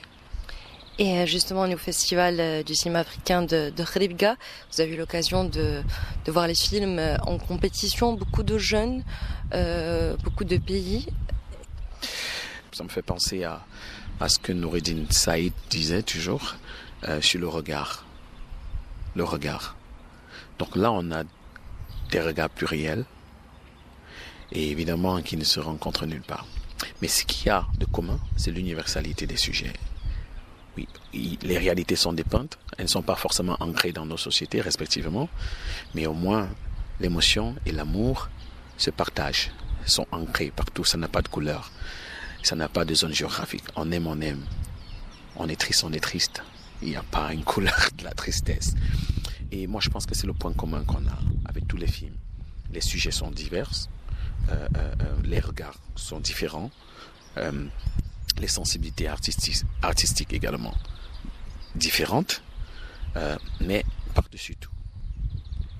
[0.99, 5.81] Et euh, justement, au Festival du cinéma africain de, de vous avez eu l'occasion de,
[6.25, 9.03] de, voir les films en compétition, beaucoup de jeunes,
[9.53, 11.07] euh, beaucoup de pays.
[12.71, 13.65] Ça me fait penser à,
[14.19, 16.55] à ce que Noureddin Saïd disait toujours
[17.07, 18.05] euh, sur le regard.
[19.15, 19.75] Le regard.
[20.57, 21.23] Donc là, on a
[22.11, 23.05] des regards pluriels
[24.51, 26.45] et évidemment qui ne se rencontrent nulle part.
[27.01, 29.73] Mais ce qu'il y a de commun, c'est l'universalité des sujets.
[30.77, 30.87] Oui,
[31.41, 35.27] les réalités sont dépeintes, elles ne sont pas forcément ancrées dans nos sociétés respectivement,
[35.93, 36.47] mais au moins
[36.99, 38.29] l'émotion et l'amour
[38.77, 39.51] se partagent,
[39.85, 41.71] sont ancrés partout, ça n'a pas de couleur,
[42.43, 43.63] ça n'a pas de zone géographique.
[43.75, 44.43] On aime, on aime.
[45.35, 46.41] On est triste, on est triste.
[46.81, 48.73] Il n'y a pas une couleur de la tristesse.
[49.51, 52.15] Et moi, je pense que c'est le point commun qu'on a avec tous les films.
[52.71, 53.71] Les sujets sont divers,
[54.49, 56.71] euh, euh, euh, les regards sont différents,
[58.37, 60.73] les sensibilités artistiques, artistiques également
[61.75, 62.43] différentes,
[63.61, 64.71] mais par-dessus tout,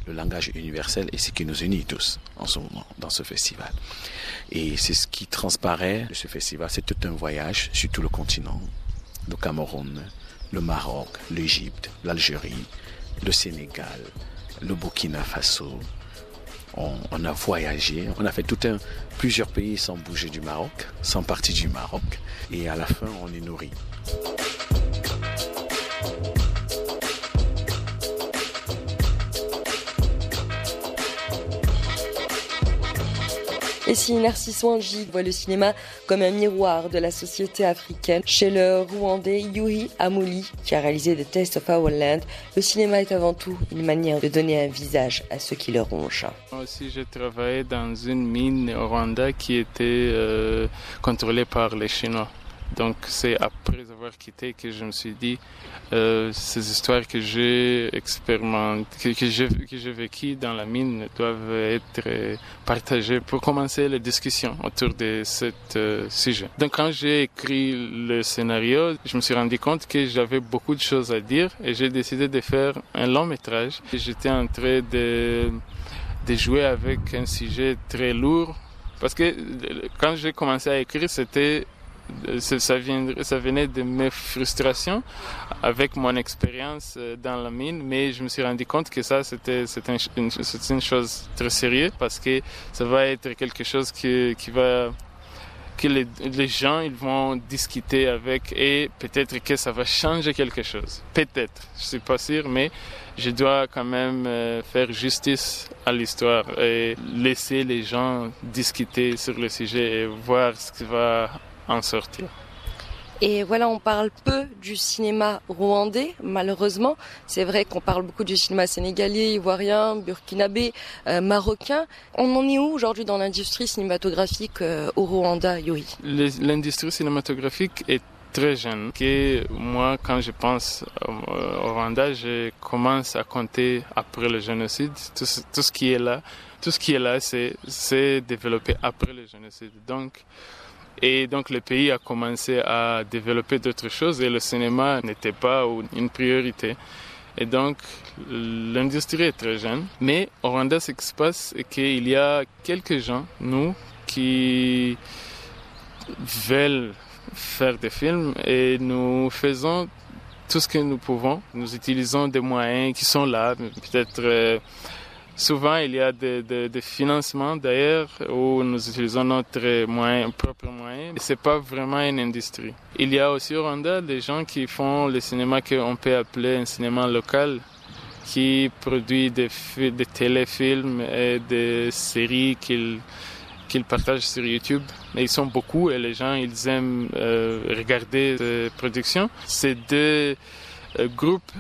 [0.10, 3.72] le langage universel est ce qui nous unit tous en ce moment dans ce festival.
[4.52, 6.68] Et c'est ce qui transparaît de ce festival.
[6.72, 8.60] C'est tout un voyage sur tout le continent.
[9.30, 10.02] Le Cameroun,
[10.52, 12.66] le Maroc, l'Égypte, l'Algérie,
[13.24, 14.00] le Sénégal,
[14.62, 15.80] le Burkina Faso.
[16.76, 18.78] On, a voyagé, on a fait tout un,
[19.20, 22.20] plusieurs pays sans bouger du Maroc, sans partir du Maroc.
[22.52, 23.70] Et à la fin, on est nourri.
[33.90, 35.74] Et si Narcisse Wanji voit le cinéma
[36.06, 41.16] comme un miroir de la société africaine, chez le Rwandais Yuri Amouli, qui a réalisé
[41.16, 42.20] The Taste of Our Land,
[42.56, 45.82] le cinéma est avant tout une manière de donner un visage à ceux qui le
[45.82, 46.28] rongent.
[46.52, 50.68] Aussi, j'ai travaillé dans une mine au Rwanda qui était euh,
[51.02, 52.28] contrôlée par les Chinois.
[52.76, 55.38] Donc c'est après avoir quitté que je me suis dit
[55.92, 62.36] euh, ces histoires que j'ai expérimentées, que, que vécues dans la mine doivent être euh,
[62.66, 66.50] partagées pour commencer les discussions autour de ce euh, sujet.
[66.58, 70.82] Donc quand j'ai écrit le scénario, je me suis rendu compte que j'avais beaucoup de
[70.82, 73.80] choses à dire et j'ai décidé de faire un long métrage.
[73.94, 75.52] J'étais en train de
[76.28, 78.56] de jouer avec un sujet très lourd
[79.00, 79.34] parce que
[79.98, 81.66] quand j'ai commencé à écrire, c'était
[82.40, 82.78] ça,
[83.38, 85.04] venait de mes frustrations
[85.62, 89.24] avec mon expérience euh, dans la mine, mais je me suis rendu compte que ça,
[89.24, 89.66] c'était
[90.18, 90.30] une,
[90.70, 92.42] une chose très sérieuse parce que
[92.74, 94.92] ça va être quelque chose qui, va
[95.78, 100.62] que les, les, gens ils vont discuter avec et peut-être que ça va changer quelque
[100.62, 101.02] chose.
[101.14, 102.70] Peut-être, je suis pas sûr, mais
[103.18, 109.38] je dois quand même euh, faire justice à l'histoire et laisser les gens discuter sur
[109.38, 111.30] le sujet et voir ce qui va
[111.70, 112.28] en sortir.
[113.22, 116.96] Et voilà, on parle peu du cinéma rwandais, malheureusement.
[117.28, 120.72] C'est vrai qu'on parle beaucoup du cinéma sénégalais, ivoirien, burkinabé,
[121.08, 121.86] euh, marocain.
[122.18, 128.02] On en est où aujourd'hui dans l'industrie cinématographique euh, au Rwanda, Yoi L'industrie cinématographique est
[128.32, 128.94] très jeune.
[128.94, 134.94] Que moi, quand je pense au Rwanda, je commence à compter après le génocide.
[135.14, 136.22] Tout, tout ce qui est là,
[136.62, 139.72] tout ce qui est là, c'est développé après le génocide.
[139.86, 140.24] Donc,
[141.02, 145.66] et donc le pays a commencé à développer d'autres choses et le cinéma n'était pas
[145.96, 146.76] une priorité.
[147.38, 147.78] Et donc
[148.30, 149.86] l'industrie est très jeune.
[150.02, 153.74] Mais au Rwanda, ce qui se passe, c'est qu'il y a quelques gens, nous,
[154.06, 154.98] qui
[156.48, 156.94] veulent
[157.34, 159.88] faire des films et nous faisons
[160.50, 161.42] tout ce que nous pouvons.
[161.54, 164.60] Nous utilisons des moyens qui sont là, peut-être...
[165.40, 169.86] Souvent, il y a des de, financements d'ailleurs où nous utilisons notre
[170.32, 171.14] propre moyen.
[171.16, 172.74] Ce n'est pas vraiment une industrie.
[172.98, 176.58] Il y a aussi au Rwanda des gens qui font le cinéma qu'on peut appeler
[176.58, 177.62] un cinéma local
[178.26, 179.48] qui produit des,
[180.14, 183.00] téléfilms et des séries qu'ils
[183.88, 184.84] partagent sur YouTube.
[185.16, 189.30] Mais ils sont beaucoup et les gens, ils aiment euh, regarder ces productions.
[189.46, 190.36] C'est deux
[191.00, 191.54] euh, groupes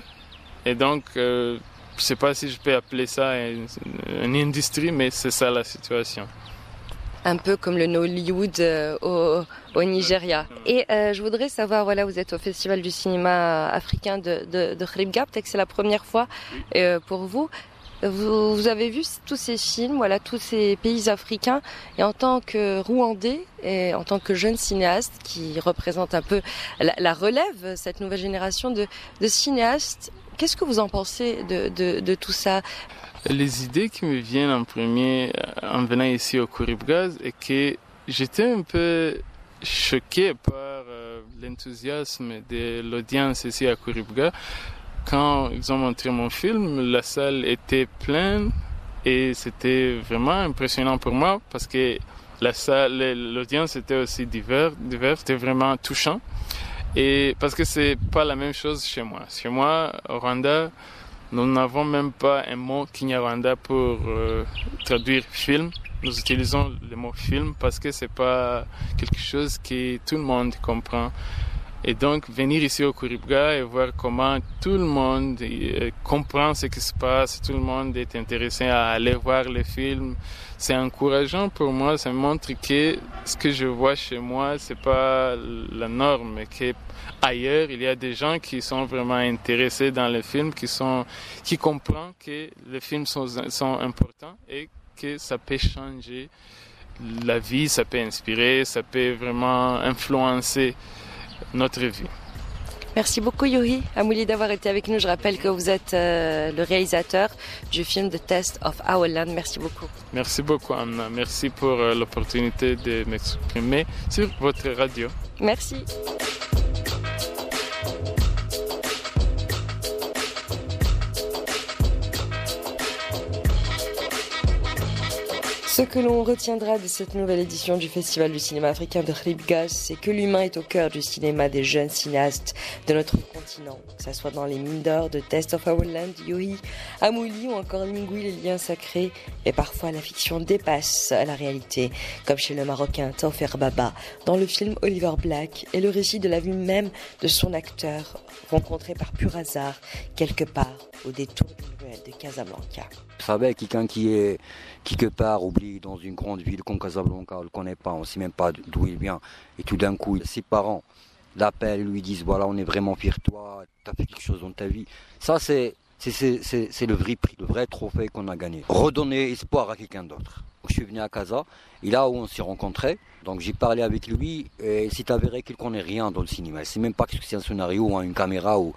[0.65, 1.57] et donc euh,
[1.99, 5.65] je ne sais pas si je peux appeler ça une, industrie, mais c'est ça la
[5.65, 6.25] situation.
[7.25, 9.43] Un peu comme le Nollywood euh, au,
[9.77, 10.47] au, Nigeria.
[10.65, 14.75] Et euh, je voudrais savoir, voilà, vous êtes au Festival du cinéma africain de, de,
[14.75, 16.29] de peut-être que c'est la première fois
[16.77, 17.49] euh, pour vous.
[18.01, 18.55] vous.
[18.55, 18.67] vous.
[18.69, 21.61] avez vu tous ces films, voilà, tous ces pays africains,
[21.97, 26.41] et en tant que Rwandais et en tant que jeune cinéaste qui représente un peu
[26.79, 28.87] la, la relève, cette nouvelle génération de,
[29.19, 32.61] de cinéastes, Qu'est-ce que vous en pensez de, tout ça
[33.29, 36.47] Les idées qui me viennent en premier euh, en venant ici au
[36.87, 37.75] Gaz est que
[38.07, 39.19] j'étais un peu
[39.61, 44.31] choqué par euh, l'enthousiasme de l'audience ici à Kuribga.
[45.05, 48.49] Quand ils ont montré mon film, la salle était pleine
[49.03, 51.97] et c'était vraiment impressionnant pour moi parce que
[52.39, 52.97] la salle,
[53.33, 56.21] l'audience était aussi diverse, diverse, c'était vraiment touchant.
[56.95, 59.21] Et parce que c'est pas la même chose chez moi.
[59.29, 60.71] Chez moi, au Rwanda,
[61.31, 64.43] nous n'avons même pas un mot Kinyarwanda pour euh,
[64.83, 65.69] traduire film.
[66.01, 68.65] Nous utilisons le mot film parce que c'est pas
[68.97, 71.11] quelque chose que tout le monde comprend.
[71.83, 76.65] Et donc, venir ici au Kuribga et voir comment tout le monde euh, comprend ce
[76.65, 80.15] qui se passe, tout le monde est intéressé à aller voir les films,
[80.59, 81.97] c'est encourageant pour moi.
[81.97, 87.71] Ça montre que ce que je vois chez moi, c'est pas la norme, mais qu'ailleurs,
[87.71, 91.05] il y a des gens qui sont vraiment intéressés dans les films, qui sont,
[91.43, 96.29] qui comprennent que les films sont, sont importants et que ça peut changer
[97.25, 100.75] la vie, ça peut inspirer, ça peut vraiment influencer
[101.53, 102.09] notre vie.
[102.95, 104.99] Merci beaucoup Yuri Amouli d'avoir été avec nous.
[104.99, 107.29] Je rappelle que vous êtes euh, le réalisateur
[107.71, 109.27] du film The Test of Our Land.
[109.33, 109.85] Merci beaucoup.
[110.13, 111.09] Merci beaucoup Anna.
[111.09, 115.07] Merci pour euh, l'opportunité de m'exprimer sur votre radio.
[115.39, 115.77] Merci.
[125.71, 129.67] Ce que l'on retiendra de cette nouvelle édition du Festival du cinéma africain de Ribgas,
[129.67, 132.55] c'est que l'humain est au cœur du cinéma des jeunes cinéastes
[132.87, 133.77] de notre continent.
[133.95, 136.57] Que ce soit dans les mines d'or de Test of Our Land, Yohi,
[137.01, 139.11] Amouli ou encore Lingui, les liens sacrés.
[139.45, 141.91] Et parfois la fiction dépasse la réalité,
[142.25, 143.93] comme chez le Marocain Taufer Baba,
[144.25, 146.89] dans le film Oliver Black, et le récit de la vie même
[147.21, 149.75] de son acteur, rencontré par pur hasard,
[150.15, 151.47] quelque part au détour
[152.05, 152.87] de Casablanca.
[153.19, 154.39] Vous savez, quelqu'un qui est
[154.83, 158.01] quelque part oublié dans une grande ville comme Casablanca, on ne le connaît pas, on
[158.01, 159.19] ne sait même pas d'où il vient,
[159.57, 160.83] et tout d'un coup, ses parents
[161.35, 164.41] l'appellent, lui disent voilà, on est vraiment fiers de toi, tu as fait quelque chose
[164.41, 164.85] dans ta vie.
[165.19, 168.63] Ça, c'est c'est le vrai prix, le vrai trophée qu'on a gagné.
[168.69, 170.43] Redonner espoir à quelqu'un d'autre.
[170.67, 171.45] Je suis venu à Casa,
[171.83, 175.55] et là où on s'est rencontrés, donc j'ai parlé avec lui, et c'est avéré qu'il
[175.55, 176.63] connaît rien dans le cinéma.
[176.63, 178.59] C'est même pas que c'est un scénario ou une caméra.
[178.59, 178.73] Ou...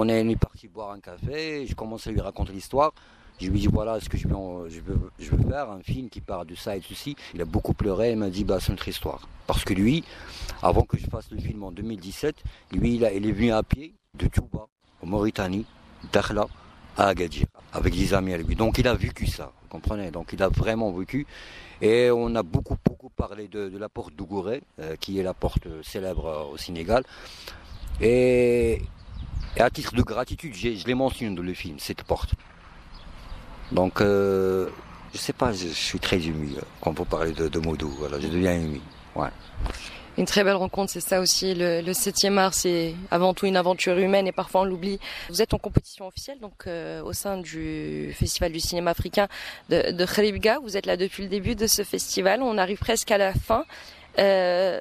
[0.00, 2.92] On est, parti boire un café, je commence à lui raconter l'histoire.
[3.40, 6.76] Je lui dis voilà ce que je veux, faire, un film qui parle de ça
[6.76, 7.16] et de ceci.
[7.34, 9.28] Il a beaucoup pleuré, il m'a dit bah c'est notre histoire.
[9.48, 10.04] Parce que lui,
[10.62, 12.36] avant que je fasse le film en 2017,
[12.74, 14.68] lui il, est venu à pied de Touba,
[15.02, 15.66] en Mauritanie,
[16.12, 16.46] Dakhla,
[16.96, 18.54] à Agadir, avec des amis à lui.
[18.54, 20.12] Donc il a vécu ça, vous comprenez?
[20.12, 21.26] Donc il a vraiment vécu.
[21.82, 25.66] Et on a beaucoup, beaucoup parlé de, la porte d'Ougouré, euh, qui est la porte
[25.82, 27.02] célèbre au Sénégal.
[28.00, 28.80] Et,
[29.60, 32.34] à titre de gratitude, je l'ai mentionné dans le film, cette porte.
[33.72, 34.68] Donc, euh,
[35.12, 37.92] je sais pas, je, suis très ému euh, quand vous parlez de, de Modou.
[38.20, 38.80] Je deviens ému.
[39.14, 39.28] Ouais.
[40.18, 41.54] Une très belle rencontre, c'est ça aussi.
[41.54, 44.98] Le, le 7e art, c'est avant tout une aventure humaine et parfois on l'oublie.
[45.28, 49.28] Vous êtes en compétition officielle, donc euh, au sein du Festival du cinéma africain
[49.68, 50.60] de, de.
[50.62, 52.42] Vous êtes là depuis le début de ce festival.
[52.42, 53.64] On arrive presque à la fin.
[54.18, 54.80] Euh,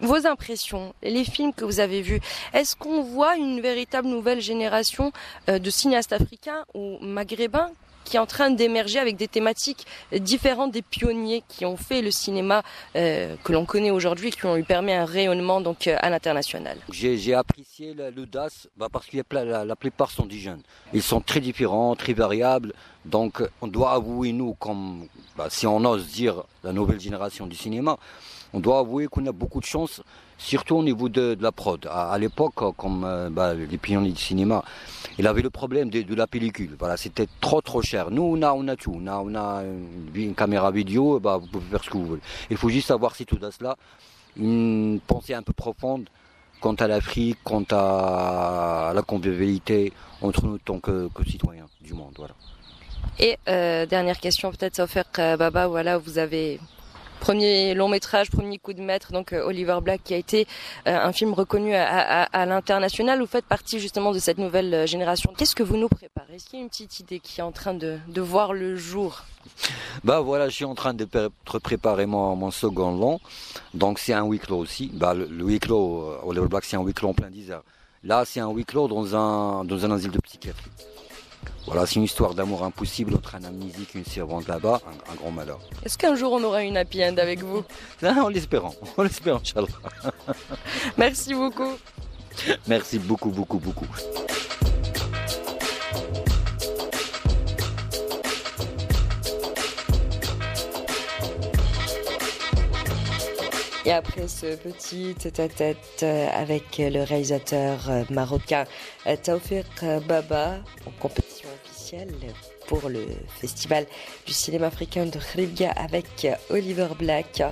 [0.00, 2.20] vos impressions, les films que vous avez vus,
[2.52, 5.12] est-ce qu'on voit une véritable nouvelle génération
[5.48, 7.70] euh, de cinéastes africains ou maghrébins
[8.04, 12.10] qui est en train d'émerger avec des thématiques différentes des pionniers qui ont fait le
[12.10, 12.62] cinéma
[12.96, 16.78] euh, que l'on connaît aujourd'hui, qui ont lui permis un rayonnement donc euh, à l'international?
[16.90, 20.62] J'ai apprécié l'audace bah, parce que la, la, plupart sont des jeunes.
[20.92, 22.72] Ils sont très différents, très variables.
[23.04, 27.54] Donc on doit avouer, nous, comme bah, si on ose dire la nouvelle génération du
[27.54, 27.98] cinéma,
[28.52, 30.02] on doit avouer qu'on a beaucoup de chance,
[30.38, 31.86] surtout au niveau de, la prod.
[31.90, 34.64] À, l'époque, comme euh, bah, les pionniers du cinéma,
[35.18, 36.76] il avait le problème de, la pellicule.
[36.78, 38.10] Voilà, c'était trop trop cher.
[38.10, 39.00] Nous, on a, on a tout.
[39.00, 39.62] On a,
[40.14, 42.22] une, caméra vidéo, bah, vous pouvez faire ce que vous voulez.
[42.50, 43.76] Il faut juste savoir si tout à cela,
[44.36, 46.08] une pensée un peu profonde
[46.60, 52.14] quant à l'Afrique, quant à la convivialité entre nous tant que, citoyens du monde.
[52.16, 52.34] Voilà.
[53.18, 56.60] Et euh, dernière question, peut-être, Sofer euh, Baba, voilà, vous avez
[57.20, 60.48] premier long métrage, premier coup de maître, donc euh, Oliver Black, qui a été
[60.88, 63.20] euh, un film reconnu à, l'international.
[63.20, 65.32] Vous faites partie justement de cette nouvelle euh, génération.
[65.36, 66.34] Qu'est-ce que vous nous préparez?
[66.34, 69.22] Est-ce qu'il y a une petite idée qui est en train de, voir le jour?
[70.02, 71.06] Bah voilà, je suis en train de
[71.44, 73.20] préparer mon, second long.
[73.74, 74.90] Donc c'est un huis clos aussi.
[74.92, 77.62] Bah, le, huis clos, Oliver Black, c'est un huis clos en plein désert.
[78.02, 80.70] Là, c'est un huis clos dans un, dans un asile de psychiatrie.
[81.66, 84.80] Voilà, c'est une histoire d'amour impossible entre un amnésique et une servante là-bas,
[85.10, 85.60] un, grand malheur.
[85.84, 87.62] Est-ce qu'un jour on aura une happy end avec vous?
[88.02, 89.68] En l'espérant, en l'espérant, Inch'Allah.
[90.98, 91.76] Merci beaucoup.
[92.66, 93.86] Merci beaucoup, beaucoup, beaucoup.
[103.86, 108.64] Et après ce petit tête-à-tête euh, avec le réalisateur euh, marocain
[109.06, 109.64] euh, Taufir
[110.06, 111.39] Baba en compétition
[112.66, 113.06] pour le
[113.40, 113.86] festival
[114.26, 117.42] du cinéma africain de Khribga avec Oliver Black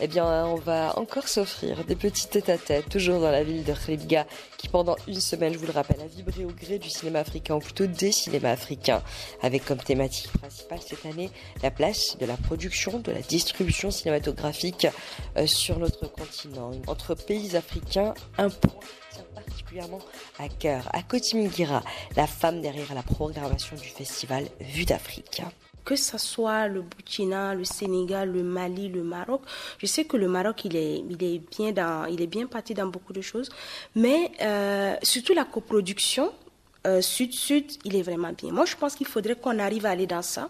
[0.00, 4.26] eh bien, on va encore s'offrir des petits tête-à-tête, toujours dans la ville de Khribga,
[4.56, 7.56] qui pendant une semaine, je vous le rappelle, a vibré au gré du cinéma africain,
[7.56, 9.02] ou plutôt des cinémas africains,
[9.42, 11.30] avec comme thématique principale cette année
[11.64, 14.86] la place de la production, de la distribution cinématographique
[15.36, 16.70] euh, sur notre continent.
[16.86, 18.78] Entre pays africains, un point
[19.48, 20.00] particulièrement
[20.38, 21.82] à cœur, à Kotimigira,
[22.16, 25.42] la femme derrière la programmation du festival Vue d'Afrique
[25.84, 29.40] que ce soit le Burkina, le Sénégal, le Mali, le Maroc.
[29.78, 32.74] Je sais que le Maroc, il est, il est, bien, dans, il est bien parti
[32.74, 33.48] dans beaucoup de choses,
[33.94, 36.30] mais euh, surtout la coproduction,
[37.00, 38.52] sud-sud, euh, il est vraiment bien.
[38.52, 40.48] Moi, je pense qu'il faudrait qu'on arrive à aller dans ça,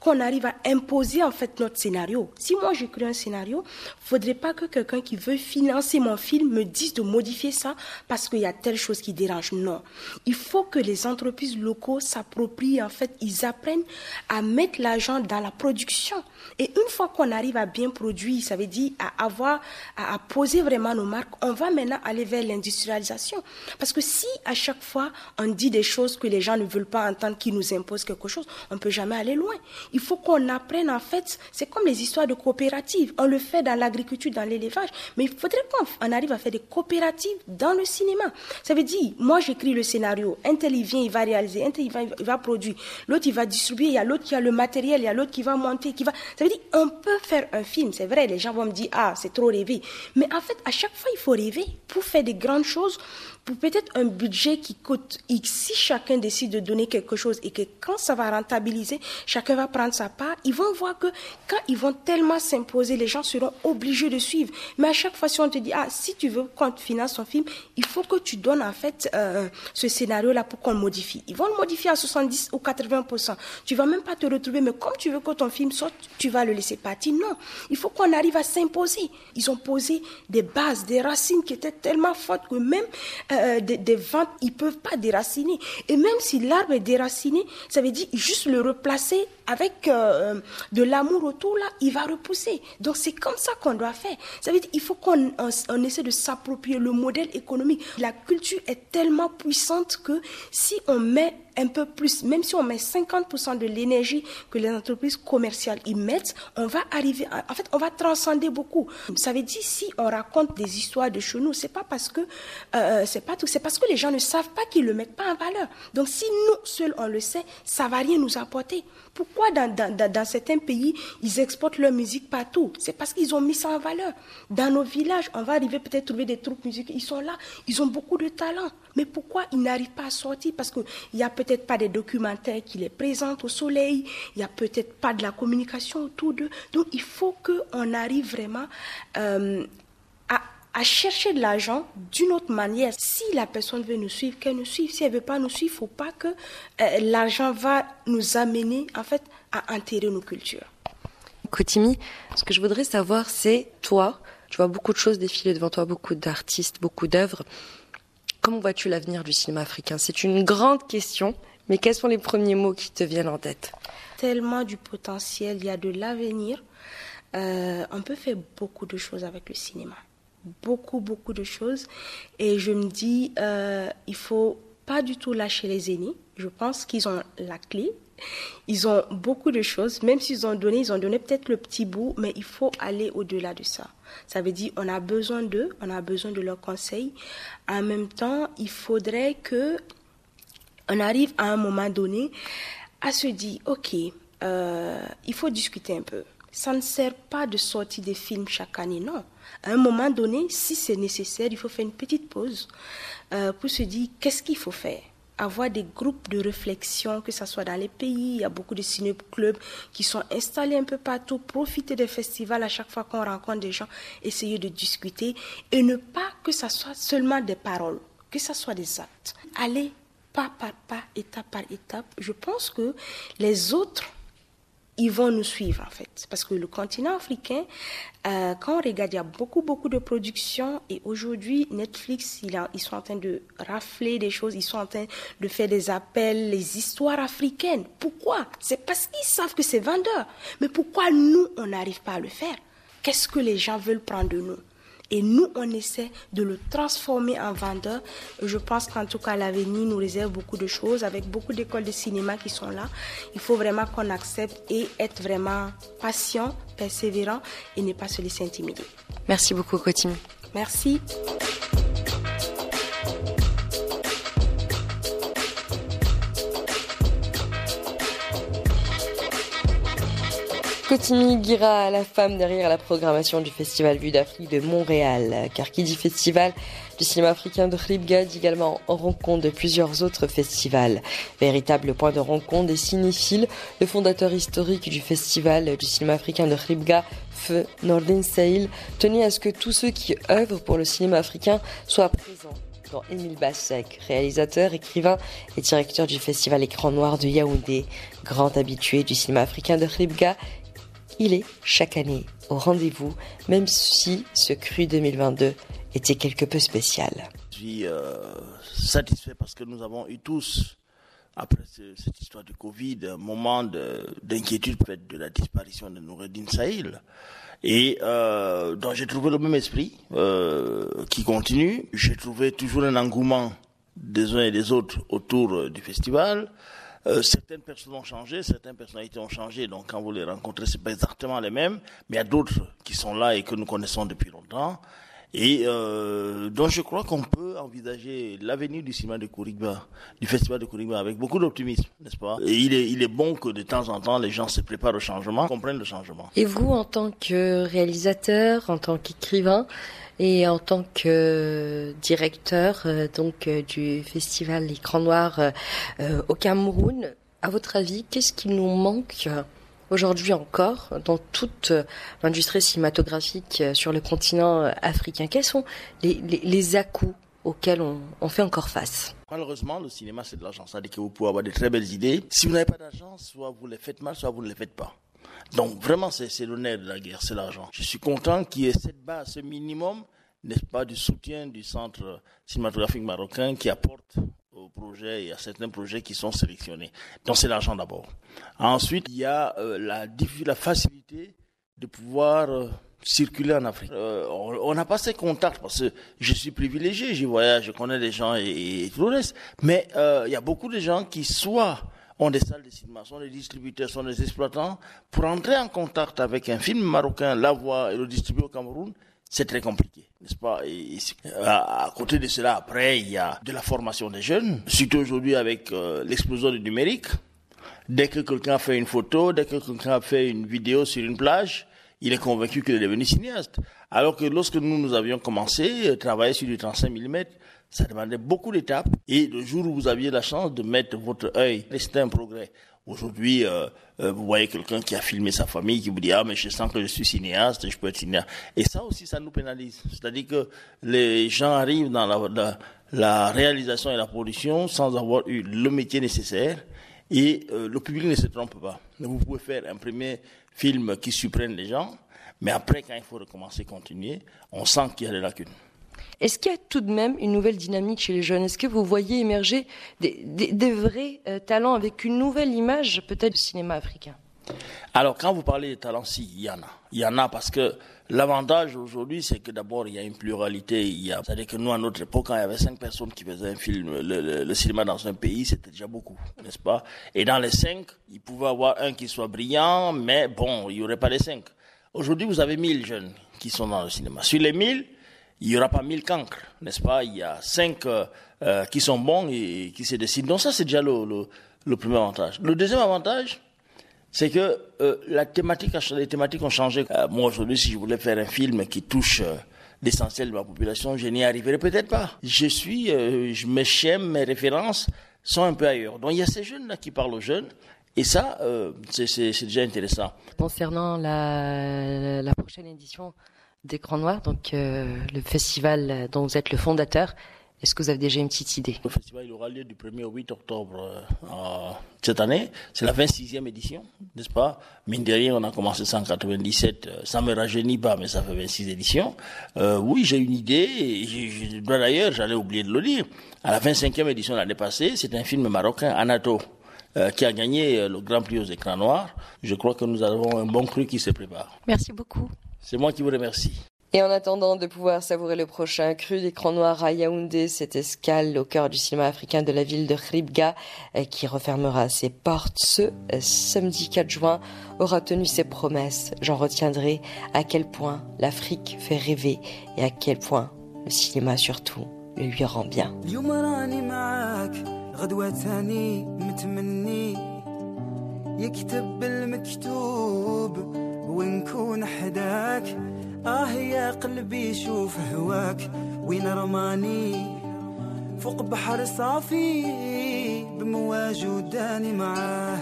[0.00, 2.30] qu'on arrive à imposer en fait notre scénario.
[2.38, 3.62] Si moi j'écris un scénario,
[4.00, 7.76] faudrait pas que quelqu'un qui veut financer mon film me dise de modifier ça
[8.08, 9.52] parce qu'il y a telle chose qui dérange.
[9.52, 9.82] Non,
[10.24, 13.84] il faut que les entreprises locaux s'approprient en fait, ils apprennent
[14.28, 16.16] à mettre l'argent dans la production.
[16.58, 19.60] Et une fois qu'on arrive à bien produire, ça veut dire à avoir,
[19.96, 23.42] à, poser vraiment nos marques, on va maintenant aller vers l'industrialisation.
[23.78, 26.92] Parce que si à chaque fois on dit des choses que les gens ne veulent
[26.96, 29.54] pas entendre, qui nous imposent quelque chose, on ne peut jamais aller loin.
[29.92, 33.12] Il faut qu'on apprenne, en fait, c'est comme les histoires de coopératives.
[33.18, 36.60] On le fait dans l'agriculture, dans l'élevage, mais il faudrait qu'on arrive à faire des
[36.60, 38.24] coopératives dans le cinéma.
[38.62, 41.70] Ça veut dire, moi j'écris le scénario, un tel il vient, il va réaliser, un
[41.70, 42.74] tel il va, il va produire,
[43.06, 45.12] l'autre il va distribuer, il y a l'autre qui a le matériel, il y a
[45.12, 46.12] l'autre qui va monter, qui va...
[46.38, 48.88] Ça veut dire, on peut faire un film, c'est vrai, les gens vont me dire,
[48.92, 49.82] ah, c'est trop rêvé.
[50.14, 52.98] Mais en fait, à chaque fois, il faut rêver pour faire des grandes choses
[53.46, 57.52] pour peut-être un budget qui coûte X, si chacun décide de donner quelque chose et
[57.52, 61.06] que quand ça va rentabiliser, chacun va prendre sa part, ils vont voir que
[61.46, 64.52] quand ils vont tellement s'imposer, les gens seront obligés de suivre.
[64.78, 67.24] Mais à chaque fois, si on te dit, ah, si tu veux qu'on finance ton
[67.24, 67.44] film,
[67.76, 71.22] il faut que tu donnes en fait euh, ce scénario-là pour qu'on le modifie.
[71.28, 73.36] Ils vont le modifier à 70 ou 80%.
[73.64, 76.30] Tu vas même pas te retrouver, mais comme tu veux que ton film sorte, tu
[76.30, 77.12] vas le laisser partir.
[77.12, 77.36] Non,
[77.70, 79.08] il faut qu'on arrive à s'imposer.
[79.36, 82.82] Ils ont posé des bases, des racines qui étaient tellement fortes que même...
[83.30, 85.58] Euh, euh, des, ventes, ils peuvent pas déraciner.
[85.88, 90.40] Et même si l'arbre est déraciné, ça veut dire juste le replacer avec euh,
[90.72, 92.60] de l'amour autour, là, il va repousser.
[92.80, 94.16] Donc c'est comme ça qu'on doit faire.
[94.40, 97.82] Ça veut dire il faut qu'on on, essaie de s'approprier le modèle économique.
[97.98, 100.20] La culture est tellement puissante que
[100.50, 104.70] si on met un peu plus, même si on met 50% de l'énergie que les
[104.70, 108.88] entreprises commerciales y mettent, on va arriver, en fait, on va transcender beaucoup.
[109.16, 112.20] Ça veut dire si on raconte des histoires de chez nous, c'est pas parce que
[112.74, 115.16] euh, c'est pas tout, c'est parce que les gens ne savent pas qu'ils le mettent
[115.16, 115.68] pas en valeur.
[115.94, 118.84] Donc si nous seuls on le sait, ça va rien nous apporter.
[119.16, 122.70] Pourquoi dans, dans, dans, certains pays, ils exportent leur musique partout?
[122.78, 124.12] C'est parce qu'ils ont mis ça en valeur.
[124.50, 126.94] Dans nos villages, on va arriver peut-être trouver des troupes musicales.
[126.94, 127.32] Ils sont là,
[127.66, 128.68] ils ont beaucoup de talent.
[128.94, 130.52] Mais pourquoi ils n'arrivent pas à sortir?
[130.54, 134.04] Parce qu'il n'y a peut-être pas des documentaires qui les présentent au soleil,
[134.34, 136.50] il n'y a peut-être pas de la communication autour d'eux.
[136.74, 138.66] Donc il faut qu'on arrive vraiment
[139.16, 139.64] euh,
[140.76, 142.92] à chercher de l'argent d'une autre manière.
[142.98, 144.90] Si la personne veut nous suivre, qu'elle nous suive.
[144.92, 148.86] Si elle veut pas nous suivre, il faut pas que euh, l'argent va nous amener
[148.94, 149.22] en fait
[149.52, 150.66] à enterrer nos cultures.
[151.50, 151.98] Kotimi,
[152.36, 154.20] ce que je voudrais savoir, c'est toi,
[154.50, 157.42] tu vois beaucoup de choses défiler devant toi, beaucoup d'artistes, beaucoup d'œuvres.
[158.42, 159.96] Comment vois-tu l'avenir du cinéma africain?
[159.96, 161.34] C'est une grande question,
[161.70, 163.72] mais quels sont les premiers mots qui te viennent en tête?
[164.18, 166.62] Tellement du potentiel, il y a de l'avenir.
[167.34, 169.96] Euh, on peut faire beaucoup de choses avec le cinéma
[170.62, 171.86] beaucoup, beaucoup de choses.
[172.38, 176.14] Et je me dis, euh, il faut pas du tout lâcher les aînés.
[176.36, 177.92] Je pense qu'ils ont la clé.
[178.66, 180.02] Ils ont beaucoup de choses.
[180.02, 183.10] Même s'ils ont donné, ils ont donné peut-être le petit bout, mais il faut aller
[183.10, 183.88] au-delà de ça.
[184.26, 187.12] Ça veut dire, on a besoin d'eux, on a besoin de leurs conseils.
[187.68, 189.76] En même temps, il faudrait que
[190.88, 192.30] on arrive à un moment donné
[193.00, 193.94] à se dire, OK,
[194.42, 196.22] euh, il faut discuter un peu.
[196.52, 199.24] Ça ne sert pas de sortir des films chaque année, non
[199.62, 202.68] à un moment donné, si c'est nécessaire, il faut faire une petite pause
[203.32, 205.02] euh, pour se dire qu'est-ce qu'il faut faire
[205.38, 208.74] avoir des groupes de réflexion, que ce soit dans les pays, il y a beaucoup
[208.74, 209.58] de ciné-clubs
[209.92, 213.72] qui sont installés un peu partout, profiter des festivals à chaque fois qu'on rencontre des
[213.72, 213.88] gens,
[214.22, 215.34] essayer de discuter
[215.72, 219.34] et ne pas que ce soit seulement des paroles, que ce soit des actes.
[219.56, 219.92] Aller
[220.32, 222.06] pas par pas, étape par étape.
[222.18, 222.94] Je pense que
[223.38, 224.04] les autres
[224.98, 226.26] ils vont nous suivre en fait.
[226.28, 227.64] Parce que le continent africain,
[228.26, 232.80] euh, quand on regarde, il y a beaucoup, beaucoup de productions et aujourd'hui, Netflix, ils
[232.80, 235.06] sont en train de rafler des choses, ils sont en train
[235.40, 237.84] de faire des appels, les histoires africaines.
[237.98, 238.46] Pourquoi?
[238.58, 240.26] C'est parce qu'ils savent que c'est vendeur.
[240.60, 242.56] Mais pourquoi nous, on n'arrive pas à le faire?
[243.02, 244.58] Qu'est-ce que les gens veulent prendre de nous?
[245.10, 248.00] Et nous, on essaie de le transformer en vendeur.
[248.42, 251.92] Je pense qu'en tout cas, l'avenir nous réserve beaucoup de choses avec beaucoup d'écoles de
[251.92, 252.88] cinéma qui sont là.
[253.34, 257.40] Il faut vraiment qu'on accepte et être vraiment patient, persévérant
[257.76, 258.84] et ne pas se laisser intimider.
[259.28, 260.14] Merci beaucoup, Kotimi.
[260.54, 261.00] Merci.
[270.88, 275.48] Kotimi Gira, la femme derrière la programmation du Festival Vue d'Afrique de Montréal.
[275.52, 276.52] Car qui dit festival
[276.96, 281.02] du cinéma africain de Ribga dit également en rencontre de plusieurs autres festivals.
[281.40, 283.48] Véritable point de rencontre des cinéphiles,
[283.80, 288.68] le fondateur historique du Festival du cinéma africain de Ribga, Feu Nordin Saïl,
[289.00, 292.54] tenait à ce que tous ceux qui œuvrent pour le cinéma africain soient présents
[292.92, 295.18] dont Émile Bassek, réalisateur, écrivain
[295.56, 297.84] et directeur du festival Écran Noir de Yaoundé,
[298.24, 300.36] grand habitué du cinéma africain de Ribga
[301.18, 303.14] il est chaque année au rendez-vous,
[303.48, 305.54] même si ce cru 2022
[305.94, 307.10] était quelque peu spécial.
[307.50, 310.76] Je suis euh, satisfait parce que nous avons eu tous,
[311.34, 311.64] après
[311.96, 314.76] cette histoire de Covid, un moment d'inquiétude
[315.08, 317.00] de la disparition de Noureddin Sahil.
[317.62, 321.86] Et euh, donc j'ai trouvé le même esprit euh, qui continue.
[321.92, 323.52] J'ai trouvé toujours un engouement
[323.96, 326.50] des uns et des autres autour du festival.
[327.22, 330.92] Certaines personnes ont changé, certaines personnalités ont changé, donc quand vous les rencontrez, c'est pas
[330.92, 334.06] exactement les mêmes, mais il y a d'autres qui sont là et que nous connaissons
[334.06, 334.80] depuis longtemps.
[335.34, 339.86] Et euh, donc je crois qu'on peut envisager l'avenir du cinéma de Kourigba,
[340.20, 342.38] du festival de Kourigba avec beaucoup d'optimisme, n'est-ce pas?
[342.46, 344.94] Et il est, il est bon que de temps en temps les gens se préparent
[344.94, 346.30] au changement, comprennent le changement.
[346.36, 349.66] Et vous, en tant que réalisateur, en tant qu'écrivain
[350.18, 355.38] et en tant que directeur euh, donc euh, du festival L'écran noir
[356.00, 359.28] euh, au Cameroun, à votre avis, qu'est-ce qui nous manque
[359.90, 361.84] aujourd'hui encore dans toute euh,
[362.22, 365.26] l'industrie cinématographique euh, sur le continent euh, africain?
[365.26, 365.64] Quels sont
[366.02, 367.14] les, les, à-coups
[367.44, 369.14] auxquels on, fait encore face?
[369.30, 370.66] Malheureusement, le cinéma, c'est de l'argent.
[370.66, 372.24] Ça veut dire que vous pouvez avoir de très belles idées.
[372.30, 374.74] Si vous n'avez pas d'argent, soit vous les faites mal, soit vous ne les faites
[374.74, 374.94] pas.
[375.54, 377.68] Donc vraiment, c'est l'honneur de la guerre, c'est l'argent.
[377.72, 380.04] Je suis content qu'il y ait cette base, ce minimum,
[380.44, 384.16] n'est-ce pas, du soutien du centre cinématographique marocain qui apporte
[384.52, 386.90] aux projets, il y a certains projets qui sont sélectionnés.
[387.24, 388.06] Donc c'est l'argent d'abord.
[388.58, 391.36] Ensuite, il y a euh, la, facilité
[391.76, 392.70] de pouvoir euh,
[393.02, 393.92] circuler en Afrique.
[393.92, 397.98] Euh, on n'a pas ces contacts parce que je suis privilégié, j'y voyage, je connais
[397.98, 399.36] des gens et, tout le reste.
[399.62, 399.86] Mais
[400.26, 401.82] il y a beaucoup de gens qui soit
[402.18, 404.78] ont des salles de cinéma, sont des distributeurs, sont des exploitants,
[405.10, 408.92] pour entrer en contact avec un film marocain, l'avoir et le distribuer au Cameroun,
[409.28, 410.62] c'est très compliqué, n'est-ce pas?
[411.44, 415.34] À, côté de cela, après, il y a de la formation des jeunes, surtout aujourd'hui
[415.34, 417.06] avec euh, l'explosion du numérique.
[417.88, 421.66] Dès que quelqu'un fait une photo, dès que quelqu'un fait une vidéo sur une plage,
[422.00, 423.56] il est convaincu qu'il est devenu cinéaste.
[423.90, 427.24] Alors que lorsque nous, nous avions commencé à travailler sur du 35 mm,
[427.76, 428.88] ça demandait beaucoup d'étapes.
[429.06, 432.50] Et le jour où vous aviez la chance de mettre votre œil, c'était un progrès.
[432.86, 433.66] Aujourd'hui, euh,
[434.00, 436.48] euh, vous voyez quelqu'un qui a filmé sa famille, qui vous dit ah mais je
[436.48, 438.28] sens que je suis cinéaste, je peux être cinéaste.
[438.56, 439.82] Et ça aussi, ça nous pénalise.
[439.90, 440.48] C'est-à-dire que
[440.82, 442.06] les gens arrivent dans
[442.92, 446.64] la, réalisation et la production sans avoir eu le métier nécessaire.
[447.10, 448.80] Et euh, le public ne se trompe pas.
[449.00, 450.20] Vous pouvez faire un premier
[450.54, 451.94] film qui surprenne les gens,
[452.40, 454.20] mais après, quand il faut recommencer, continuer,
[454.50, 455.52] on sent qu'il y a des lacunes.
[456.20, 458.44] Est-ce qu'il y a tout de même une nouvelle dynamique chez les jeunes?
[458.44, 459.66] Est-ce que vous voyez émerger
[460.00, 464.14] des, vrais euh, talents avec une nouvelle image peut-être du cinéma africain?
[464.94, 466.70] Alors quand vous parlez de talents, si, il y en a.
[466.92, 467.74] Il y en a parce que
[468.08, 470.90] l'avantage aujourd'hui, c'est que d'abord, il y a une pluralité.
[471.24, 473.56] C'est-à-dire que nous, à notre époque, quand il y avait cinq personnes qui faisaient un
[473.56, 476.82] film, le, cinéma dans un pays, c'était déjà beaucoup, n'est-ce pas?
[477.14, 480.76] Et dans les cinq, il pouvait y avoir un qui soit brillant, mais bon, il
[480.76, 481.44] n'y aurait pas les cinq.
[481.92, 484.22] Aujourd'hui, vous avez mille jeunes qui sont dans le cinéma.
[484.22, 484.86] Sur les mille,
[485.40, 487.04] il n'y aura pas mille cancres, n'est-ce pas?
[487.04, 488.06] Il y a cinq euh,
[488.42, 490.28] euh, qui sont bons et, qui se décident.
[490.28, 491.26] Donc ça, c'est déjà le,
[491.64, 492.40] le, premier avantage.
[492.40, 493.40] Le deuxième avantage,
[494.10, 496.86] c'est que euh, la thématique, les thématiques ont changé.
[497.10, 499.22] moi, aujourd'hui, si je voulais faire un film qui touche
[499.82, 502.12] l'essentiel de ma population, je n'y arriverais peut-être pas.
[502.22, 504.86] Je suis, je me chaîne, mes références
[505.22, 505.98] sont un peu ailleurs.
[505.98, 507.48] Donc il y a ces jeunes-là qui parlent aux jeunes.
[507.94, 508.38] Et ça,
[508.90, 510.12] c'est déjà intéressant.
[510.38, 513.12] Concernant la, la prochaine édition
[513.66, 517.14] d'Écran Noir, donc euh, le festival dont vous êtes le fondateur.
[517.62, 518.76] Est-ce que vous avez déjà une petite idée?
[518.84, 521.70] Le festival il aura lieu du 1er au 8 octobre euh,
[522.02, 522.50] cette année.
[522.74, 523.82] C'est la 26e édition,
[524.14, 524.60] n'est-ce pas?
[524.86, 526.86] Mine de rien, on a commencé en 97.
[526.86, 529.14] Euh, ça me rajeunit pas, mais ça fait 26 éditions.
[529.56, 530.68] oui, j'ai une idée.
[530.68, 533.06] Et d'ailleurs, j'allais oublier de le dire.
[533.42, 536.40] À la 25e édition l'année passée, c'est un film marocain, Anato,
[537.16, 539.16] qui a gagné le Grand Prix aux écrans noirs.
[539.42, 541.58] Je crois que nous avons un bon cru qui se prépare.
[541.66, 542.28] Merci beaucoup.
[542.68, 543.52] C'est moi qui vous remercie.
[543.92, 548.36] Et en attendant de pouvoir savourer le prochain cru d'écran noir à Yaoundé, cette escale
[548.36, 550.56] au cœur du cinéma africain de la ville de Ribga,
[550.96, 554.40] euh, qui refermera ses portes ce euh, samedi 4 juin,
[554.80, 556.10] aura tenu ses promesses.
[556.22, 557.00] J'en retiendrai
[557.34, 559.38] à quel point l'Afrique fait rêver
[559.76, 560.50] et à quel point
[560.84, 561.86] le cinéma surtout
[562.16, 562.92] le lui rend bien.
[571.06, 572.76] ونكون حداك
[573.26, 575.70] آه يا قلبي شوف هواك.
[576.04, 577.36] وين رماني
[578.20, 579.64] فوق بحر صافي
[580.58, 582.58] بمواج وداني معاه.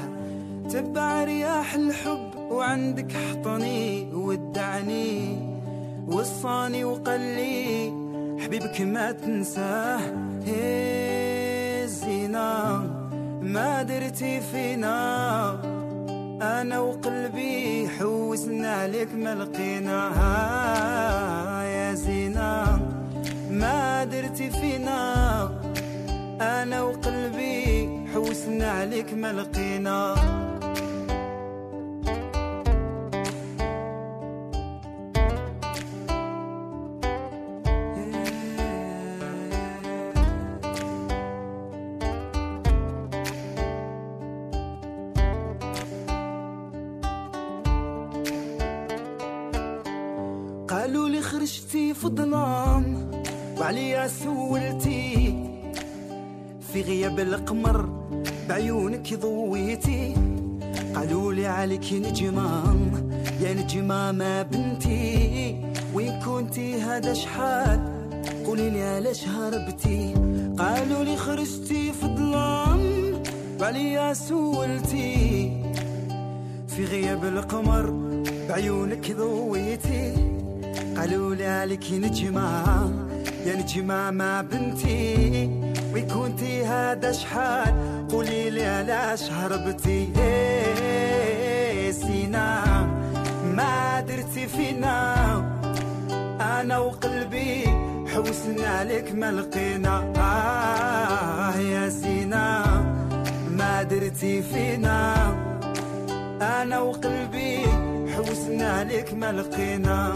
[0.70, 5.38] تبع رياح الحب وعندك حطني ودعني.
[6.08, 7.92] وصاني وقلي
[8.38, 10.00] حبيبك ما تنساه.
[10.46, 12.82] هي الزينة
[13.42, 15.73] ما درتي فينا.
[16.44, 20.32] أنا وقلبي حوسنا عليك ما لقيناها
[21.62, 22.80] يا زينة.
[23.50, 25.50] ما درتي فينا.
[26.40, 30.14] أنا وقلبي حوسنا عليك ما لقينا
[53.64, 55.36] وعليا سولتي
[56.72, 57.88] في غياب القمر
[58.48, 60.14] بعيونك ضويتي.
[60.94, 62.76] قالوا لي عليك نجمة
[63.40, 65.56] يا نجمة ما بنتي.
[65.94, 67.80] وين كنتي هذا شحال
[68.46, 70.14] قولي لي علاش هربتي.
[70.58, 72.80] قالوا لي خرجتي في الظلام
[73.60, 75.52] وعليا سولتي
[76.68, 77.90] في غياب القمر
[78.48, 80.12] بعيونك ضويتي.
[80.96, 83.03] قالوا لي عليك نجمة.
[83.46, 85.50] يا نجمة ما بنتي
[85.94, 87.74] وين كنتي هذا شحال؟
[88.10, 92.64] قولي لي علاش هربتي؟ إيه سينا
[93.44, 95.14] ما درتي فينا.
[96.40, 97.64] أنا وقلبي
[98.14, 100.12] حوسنا عليك ما لقينا.
[100.16, 102.64] آه يا سينا
[103.50, 105.14] ما درتي فينا.
[106.42, 107.58] أنا وقلبي
[108.16, 110.12] حوسنا عليك ما لقينا.